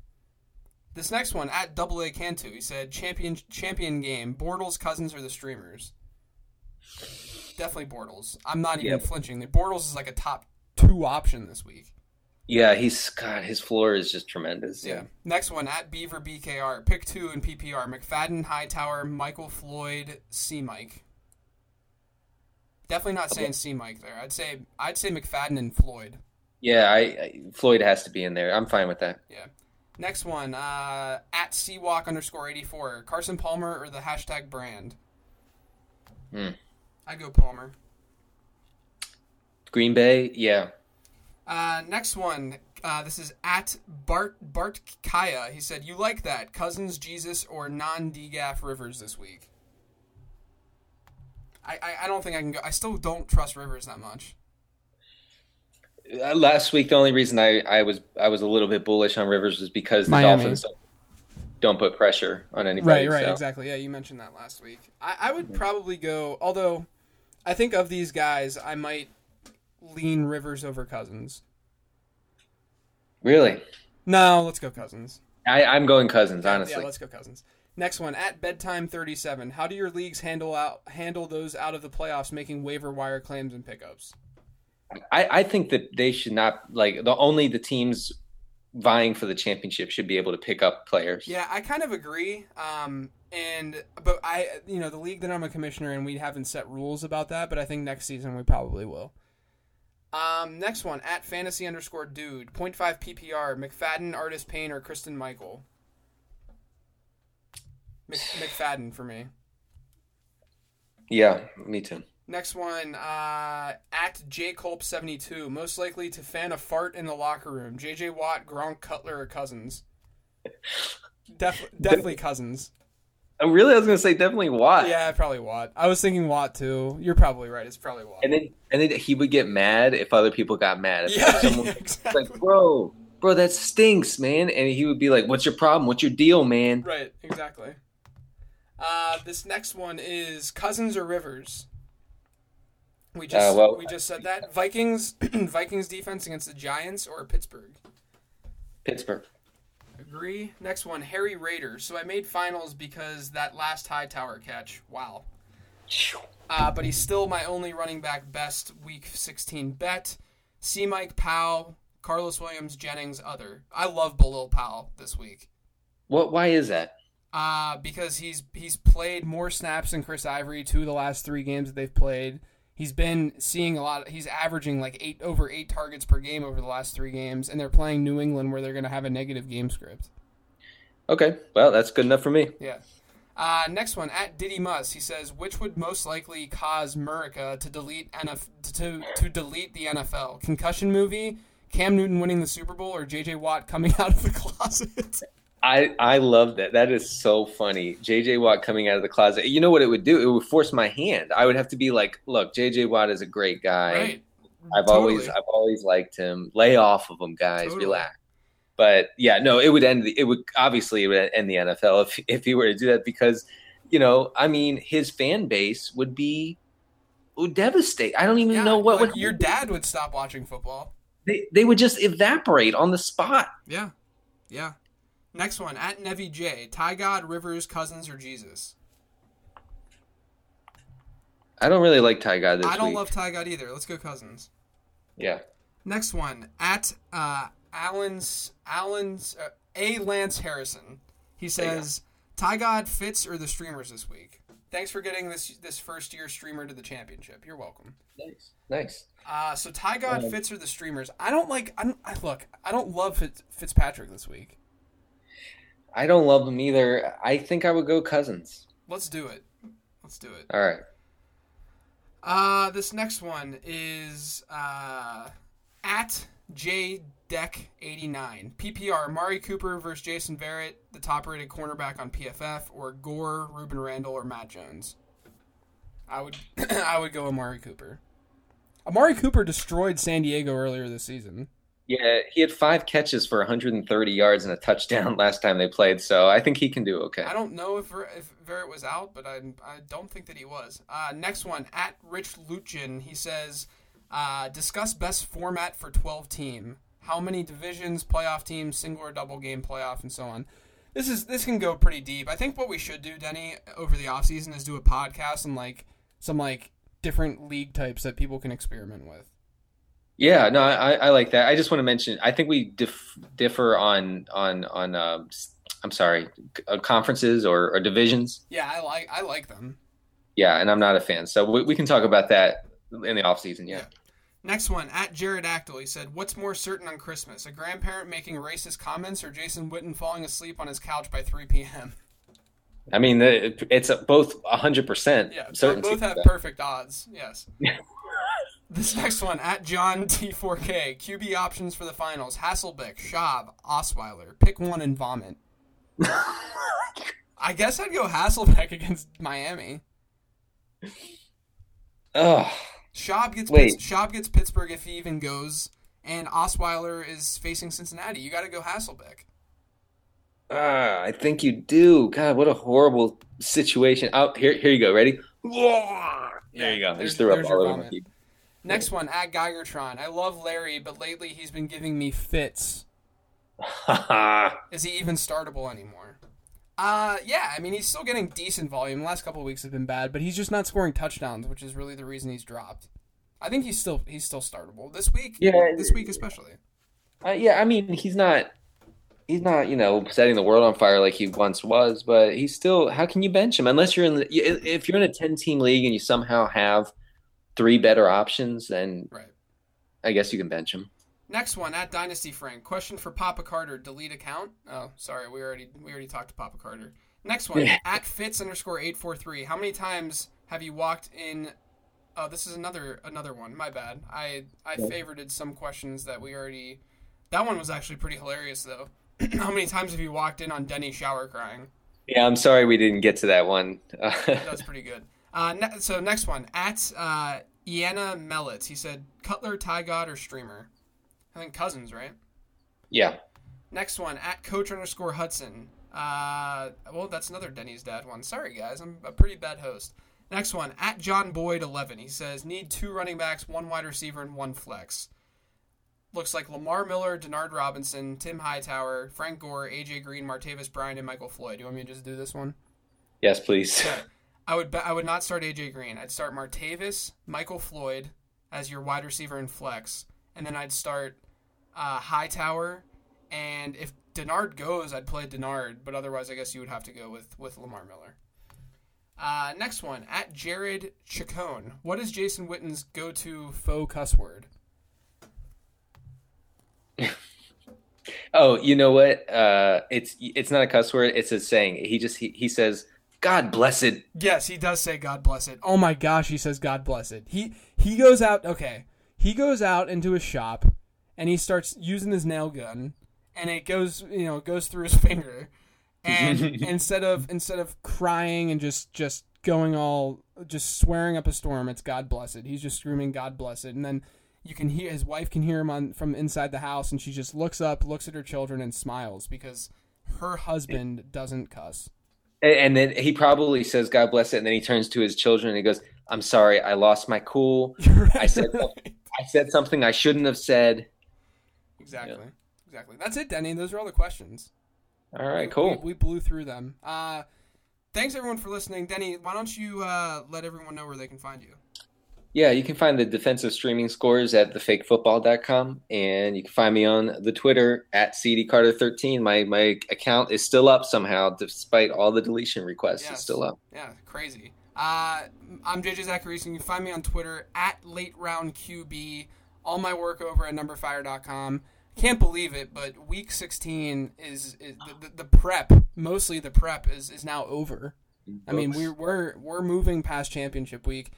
[0.96, 4.34] this next one at Double A Cantu, he said champion champion game.
[4.34, 5.93] Bortles, Cousins, or the Streamers.
[7.58, 8.38] Definitely Bortles.
[8.46, 9.02] I'm not even Yep.
[9.04, 9.41] flinching.
[9.48, 11.91] Bortles is like a top two option this week.
[12.48, 13.43] Yeah, he's God.
[13.43, 14.86] His floor is just tremendous.
[14.86, 15.04] Yeah.
[15.24, 16.86] Next one at Beaver BKR.
[16.86, 17.88] Pick two in PPR.
[17.88, 21.04] McFadden, Hightower, Michael Floyd, C Mike.
[22.88, 24.16] Definitely not saying C Mike there.
[24.22, 26.18] I'd say I'd say McFadden and Floyd.
[26.62, 26.91] yeah.
[26.91, 28.54] I, I Floyd has to be in there.
[28.54, 29.22] I'm fine with that.
[29.30, 29.46] Yeah.
[29.98, 33.04] Next one, uh, at Seawalk underscore 84.
[33.04, 34.96] Carson Palmer or the hashtag brand?
[36.32, 36.50] Hmm.
[37.08, 37.72] I go Palmer.
[39.72, 40.70] Green Bay, yeah.
[41.48, 45.50] Uh, next one, uh, this is at Bart Bart Kaya.
[45.52, 46.54] He said, You like that.
[46.54, 49.50] Cousins, Jesus, or non DGAF Rivers this week?
[51.66, 52.60] I, I, I don't think I can go.
[52.64, 54.36] I still don't trust Rivers that much.
[56.14, 59.18] Uh, last week, the only reason I, I was I was a little bit bullish
[59.18, 60.43] on Rivers was because the Miami.
[60.43, 60.78] Dolphins don't,
[61.62, 63.08] don't put pressure on anybody.
[63.08, 63.32] Right, right, so.
[63.32, 63.68] exactly.
[63.68, 64.80] Yeah, you mentioned that last week.
[65.01, 66.86] I, I would probably go, although
[67.45, 69.10] I think of these guys, I might
[69.82, 71.41] lean Rivers over Cousins.
[73.24, 73.60] Really,
[74.06, 75.22] No, let's go Cousins.
[75.47, 76.45] I, I'm going Cousins.
[76.45, 77.43] Honestly, Yeah, let's go Cousins.
[77.78, 79.49] Next one at bedtime thirty seven.
[79.49, 83.20] How do your leagues handle out handle those out of the playoffs making waiver wire
[83.20, 84.14] claims and pickups?
[85.12, 88.12] I, I think that they should not like the only the teams
[88.76, 91.28] vying for the championship should be able to pick up players.
[91.28, 92.46] Yeah, I kind of agree.
[92.58, 96.46] Um, and but I, you know, the league that I'm a commissioner and we haven't
[96.46, 97.50] set rules about that.
[97.50, 99.14] But I think next season we probably will.
[100.14, 105.64] Um, next one at fantasy underscore dude 0.5 PPR McFadden, Artis Payne, or Christine Michael.
[108.08, 109.26] Mc, McFadden for me.
[111.10, 112.04] Yeah, me too.
[112.28, 117.78] Next one, uh, at jcolp72, most likely to fan a fart in the locker room.
[117.78, 119.84] JJ Watt, Gronk, Cutler, or Cousins.
[121.38, 122.72] Def- definitely Cousins.
[123.40, 124.88] Oh, really, I was gonna say definitely Watt.
[124.88, 125.72] Yeah, probably Watt.
[125.76, 126.98] I was thinking Watt too.
[127.02, 127.68] You're probably right.
[127.68, 128.22] It's probably Watt.
[128.24, 131.06] And then and then he would get mad if other people got mad.
[131.06, 132.24] If yeah, someone yeah, exactly.
[132.24, 134.50] like, bro, bro, that stinks, man.
[134.50, 135.86] And he would be like, What's your problem?
[135.86, 136.82] What's your deal, man?
[136.82, 137.74] Right, exactly.
[138.80, 141.68] Uh, this next one is Cousins or Rivers.
[143.16, 147.24] We just Uh, well- we just said that Vikings Vikings defense against the Giants or
[147.26, 147.72] Pittsburgh.
[148.84, 149.24] Pittsburgh.
[149.99, 150.53] Agree.
[150.59, 151.80] Next one, Harry Raider.
[151.80, 154.82] So I made finals because that last Hightower catch.
[154.89, 155.24] Wow.
[156.49, 160.18] Uh, but he's still my only running back best week 16 bet.
[160.59, 160.86] C.
[160.86, 163.63] Mike Powell, Carlos Williams, Jennings, other.
[163.74, 165.47] I love Bilal Powell this week.
[166.07, 166.97] What why is that?
[167.34, 171.43] Uh, because he's he's played more snaps than Chris Ivory two of the last three
[171.43, 172.39] games that they've played.
[172.76, 174.10] He's been seeing a lot.
[174.10, 177.58] he's averaging like eight over eight targets per game over the last three games, and
[177.60, 180.10] they're playing New England where they're going to have a negative game script.
[181.08, 182.50] Okay, well that's good enough for me.
[182.60, 182.80] Yeah.
[183.38, 184.92] Uh, next one at Diddy Muss.
[184.94, 189.86] He says, which would most likely cause Murica to delete NF- to to delete the
[189.86, 190.42] NFL?
[190.42, 191.38] Concussion movie,
[191.72, 195.22] Cam Newton winning the Super Bowl, or JJ Watt coming out of the closet?
[195.66, 196.74] I I love that.
[196.74, 197.95] That is so funny.
[197.95, 199.47] JJ Watt coming out of the closet.
[199.47, 200.22] You know what it would do?
[200.22, 201.32] It would force my hand.
[201.36, 203.93] I would have to be like, look, JJ Watt is a great guy.
[203.93, 204.24] right.
[204.76, 205.13] I've Totally.
[205.13, 206.51] always I've always liked him.
[206.53, 207.66] Lay off of him, guys.
[207.70, 207.86] Totally.
[207.86, 208.18] Relax.
[208.78, 210.03] But yeah, no, it would end.
[210.03, 212.86] The, it would obviously it would end the NFL if if he were to do
[212.88, 213.45] that because,
[213.89, 216.57] you know, I mean, his fan base would be
[217.38, 218.13] would devastate.
[218.18, 220.93] I don't even Yeah, know what like, would your dad would stop watching football.
[221.26, 223.47] they they would just evaporate on the spot.
[223.68, 223.89] Yeah.
[224.49, 224.74] Yeah.
[225.36, 226.68] Next one at Nevi J.
[226.72, 228.76] Ty God, Rivers, Cousins, or Jesus?
[231.60, 232.96] I don't really like Ty God this I don't week.
[232.96, 233.72] love Ty God either.
[233.72, 234.50] Let's go Cousins.
[235.18, 235.40] yeah.
[235.88, 241.00] Next one at uh, Allen's Allen's uh, A Lance Harrison.
[241.38, 242.02] He says,
[242.38, 246.28] "Ty God Fitz or the streamers this week." Thanks for getting this this first year
[246.28, 247.46] streamer to the championship.
[247.46, 247.94] You're welcome.
[248.18, 248.50] Thanks.
[248.68, 249.06] Nice.
[249.30, 251.12] Uh, so Ty God Um, Fitz or the streamers.
[251.20, 251.74] I don't like.
[251.78, 252.48] I, don't, I look.
[252.64, 254.58] I don't love Fitz, Fitzpatrick this week.
[255.96, 257.16] I don't love him either.
[257.24, 258.68] I think I would go Cousins.
[258.89, 259.43] Let's do it.
[260.04, 260.46] Let's do it.
[260.54, 260.82] All right.
[262.22, 265.30] Uh, this next one is uh,
[265.84, 272.00] at J Deck eighty nine PPR Amari Cooper versus Jason Verrett, the top rated cornerback
[272.00, 274.96] on PFF, or Gore, Rueben Randle, or Matt Jones.
[276.10, 276.38] I would
[276.72, 278.00] I would go Amari Cooper.
[278.86, 281.48] Amari Cooper destroyed San Diego earlier this season.
[281.88, 286.02] Yeah, he had five catches for 130 yards and a touchdown last time they played,
[286.02, 287.24] so I think he can do okay.
[287.24, 290.46] I don't know if if Verrett was out, but I I don't think that he
[290.46, 290.82] was.
[290.90, 293.02] Uh, next one at Rich Luchin.
[293.02, 293.68] He says,
[294.10, 296.78] uh, discuss best format for 12 team.
[297.02, 300.48] How many divisions, playoff teams, single or double game playoff, and so on.
[300.96, 302.28] This is this can go pretty deep.
[302.28, 305.56] I think what we should do, Denny, over the offseason is do a podcast and
[305.56, 305.86] like
[306.20, 306.72] some like
[307.04, 309.35] different league types that people can experiment with.
[310.18, 311.47] Yeah, no, I, I like that.
[311.47, 312.18] I just want to mention.
[312.24, 314.95] I think we dif- differ on on on.
[314.95, 315.30] Um,
[315.84, 316.28] I'm sorry,
[316.68, 318.45] uh, conferences or, or divisions.
[318.49, 319.78] Yeah, I like I like them.
[320.36, 323.22] Yeah, and I'm not a fan, so we, we can talk about that in the
[323.24, 323.68] off season.
[323.68, 323.84] Yeah.
[324.43, 327.45] Next one, at Jared Actel, he said, What's more certain on Christmas?
[327.47, 331.45] A grandparent making racist comments or Jason Witten falling asleep on his couch by 3
[331.47, 331.93] p.m.?
[332.93, 335.89] I mean, it's both 100 percent Yeah, certainty.
[335.89, 337.07] both have perfect odds.
[337.11, 337.47] Yes.
[338.70, 344.38] this next one, at John T4K, QB options for the finals Hasselbeck, Schaub, Osweiler.
[344.39, 345.38] Pick one and vomit.
[347.38, 349.82] I guess I'd go Hasselbeck against Miami.
[352.13, 352.51] Oh,
[352.93, 353.72] Schaub gets Wait.
[353.72, 355.70] Pitts, Schaub gets Pittsburgh if he even goes,
[356.03, 358.20] and Osweiler is facing Cincinnati.
[358.20, 359.26] You got to go Hasselbeck.
[360.49, 362.09] ah, I think you do.
[362.09, 364.09] God, what a horrible situation.
[364.13, 364.93] Oh, here, here you go.
[364.93, 365.20] Ready?
[366.53, 366.93] There you go.
[366.93, 368.07] I just threw up all over my comment.
[368.66, 368.76] Keyboard.
[368.76, 369.97] Next one at Geigertron.
[369.99, 372.86] I love Larry, but lately he's been giving me fits.
[374.72, 376.20] Is he even startable anymore?
[376.78, 377.53] Uh, yeah.
[377.55, 378.99] I mean, he's still getting decent volume.
[378.99, 381.63] The last couple of weeks have been bad, but he's just not scoring touchdowns, which
[381.63, 382.88] is really the reason he's dropped.
[383.41, 385.38] I think he's still he's still startable this week.
[385.39, 385.74] Yeah.
[385.78, 386.53] this week especially.
[387.24, 388.51] Uh, yeah, I mean, he's not.
[389.28, 392.53] He's not, you know, setting the world on fire like he once was, but he's
[392.53, 392.89] still.
[392.89, 394.28] How can you bench him unless you're in the?
[394.30, 396.91] If you're in a ten-team league and you somehow have
[397.56, 399.28] three better options, then Right.
[400.03, 400.89] I guess you can bench him.
[401.28, 402.64] Next one at Dynasty Frank.
[402.64, 403.78] Question for Papa Carter.
[403.80, 404.51] Delete account.
[404.70, 405.28] Oh, sorry.
[405.30, 406.93] We already we already talked to Papa Carter.
[407.24, 407.80] Next one Yeah.
[407.84, 409.43] at Fitz underscore eight four three.
[409.45, 411.49] How many times have you walked in?
[412.16, 413.56] Oh, this is another another one.
[413.58, 414.01] My bad.
[414.12, 416.80] I I favorited some questions that we already.
[417.32, 418.89] That one was actually pretty hilarious though.
[419.39, 421.68] How many times have you walked in on Denny shower crying?
[422.08, 423.80] Yeah, I'm sorry we didn't get to that one.
[423.99, 425.03] That's pretty good.
[425.36, 428.66] Uh, ne- so next one at uh, Iana Mellitz.
[428.66, 430.70] He said Cutler, Ty God, or Streamer.
[431.36, 432.14] I think Cousins, right?
[432.90, 433.18] yeah.
[433.72, 435.68] Next one at Coach underscore Hudson.
[435.94, 438.24] Uh, well, that's another Denny's dad one.
[438.24, 439.94] Sorry guys, I'm a pretty bad host.
[440.32, 442.00] Next one at John Boyd eleven.
[442.00, 445.10] He says need two running backs, one wide receiver, and one flex.
[446.14, 451.06] Looks like Lamar Miller, Denard Robinson, Tim Hightower, Frank Gore, AJ Green, Martavis Bryant, and
[451.06, 451.58] Michael Floyd.
[451.58, 452.54] Do you want me to just do this one?
[453.22, 453.82] Yes, please.
[453.86, 454.02] Okay.
[454.48, 455.98] I would I would not start AJ Green.
[455.98, 458.10] I'd start Martavis, Michael Floyd
[458.52, 461.18] as your wide receiver and flex, and then I'd start
[461.76, 462.84] uh, Hightower.
[463.32, 465.78] And if Denard goes, I'd play Denard.
[465.84, 468.16] But otherwise, I guess you would have to go with with Lamar Miller.
[469.18, 471.74] Uh, next one at Jared Chacon.
[471.82, 474.48] What is Jason Witten's go-to faux cuss word?
[478.34, 479.28] Oh, you know what?
[479.30, 481.14] Uh, it's it's not a cuss word.
[481.16, 481.84] It's a saying.
[481.86, 482.86] He just he, he says,
[483.22, 485.59] "God bless it." Yes, he does say God bless it.
[485.63, 487.26] Oh my gosh, he says God bless it.
[487.28, 488.86] He he goes out okay.
[489.18, 490.66] He goes out into his shop
[491.18, 492.93] and he starts using his nail gun
[493.36, 495.49] and it goes you know, it goes through his finger.
[496.03, 501.32] And instead of instead of crying and just just going all just swearing up a
[501.32, 502.45] storm, it's God bless it.
[502.45, 503.76] He's just screaming God bless it.
[503.76, 504.03] And then
[504.43, 507.11] you can hear his wife can hear him on from inside the house and she
[507.11, 509.70] just looks up, looks at her children and smiles because
[510.20, 511.89] her husband doesn't cuss.
[512.46, 515.50] And, then he probably says, "God bless it," and then he turns to his children
[515.50, 517.76] and he goes, "I'm sorry, I lost my cool.
[518.16, 520.88] I said I said something I shouldn't have said."
[521.80, 522.26] Exactly.
[522.68, 522.98] Exactly.
[523.00, 523.54] That's it, Denny.
[523.54, 524.52] Those are all the questions.
[525.18, 525.72] All right, cool.
[525.72, 526.76] We, we blew through them.
[526.84, 527.24] Uh,
[527.93, 529.18] thanks everyone for listening, Denny.
[529.18, 531.56] Why don't you uh, let everyone know where they can find you?
[532.36, 536.84] Yeah, you can find the defensive streaming scores at thefakefootball.com, and you can find me
[536.84, 539.22] on the Twitter at cdcarter13.
[539.22, 543.04] My my account is still up somehow, despite all the deletion requests.
[543.04, 543.12] Yes.
[543.12, 543.58] It's still up.
[543.72, 544.52] Yeah, crazy.
[544.76, 545.22] Uh,
[545.66, 549.28] I'm JJ Zachariason, and you can find me on Twitter at Late Round QB.
[549.64, 551.62] All my work over at numberfire.com.
[551.96, 555.72] Can't believe it, but week 16 is, is the, the, the prep.
[555.96, 557.96] Mostly the prep is, is now over.
[558.48, 561.12] I mean, we're we're we're moving past championship week.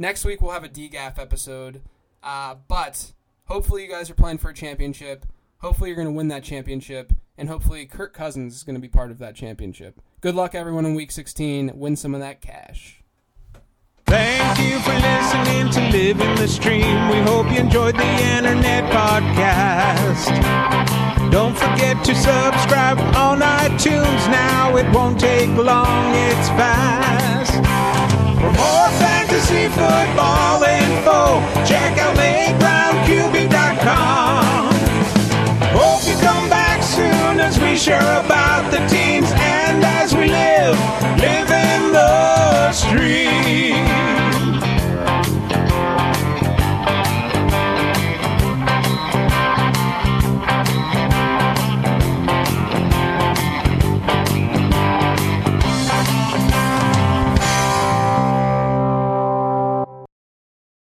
[0.00, 1.82] Next week we'll have a DGAF episode,
[2.22, 3.12] uh, but
[3.44, 5.26] hopefully you guys are playing for a championship.
[5.58, 8.88] Hopefully you're going to win that championship, and hopefully Kirk Cousins is going to be
[8.88, 10.00] part of that championship.
[10.22, 11.72] Good luck, everyone, in Week 16.
[11.74, 13.02] Win some of that cash.
[14.06, 17.10] Thank you for listening to Living the Stream.
[17.10, 20.30] We hope you enjoyed the internet podcast.
[21.30, 24.74] Don't forget to subscribe on iTunes now.
[24.78, 27.52] It won't take long, it's fast.
[28.40, 29.09] For more
[29.40, 34.70] fantasy football info, check out LateRoundQB.com.
[35.72, 39.24] Hope you come back soon as we share about the team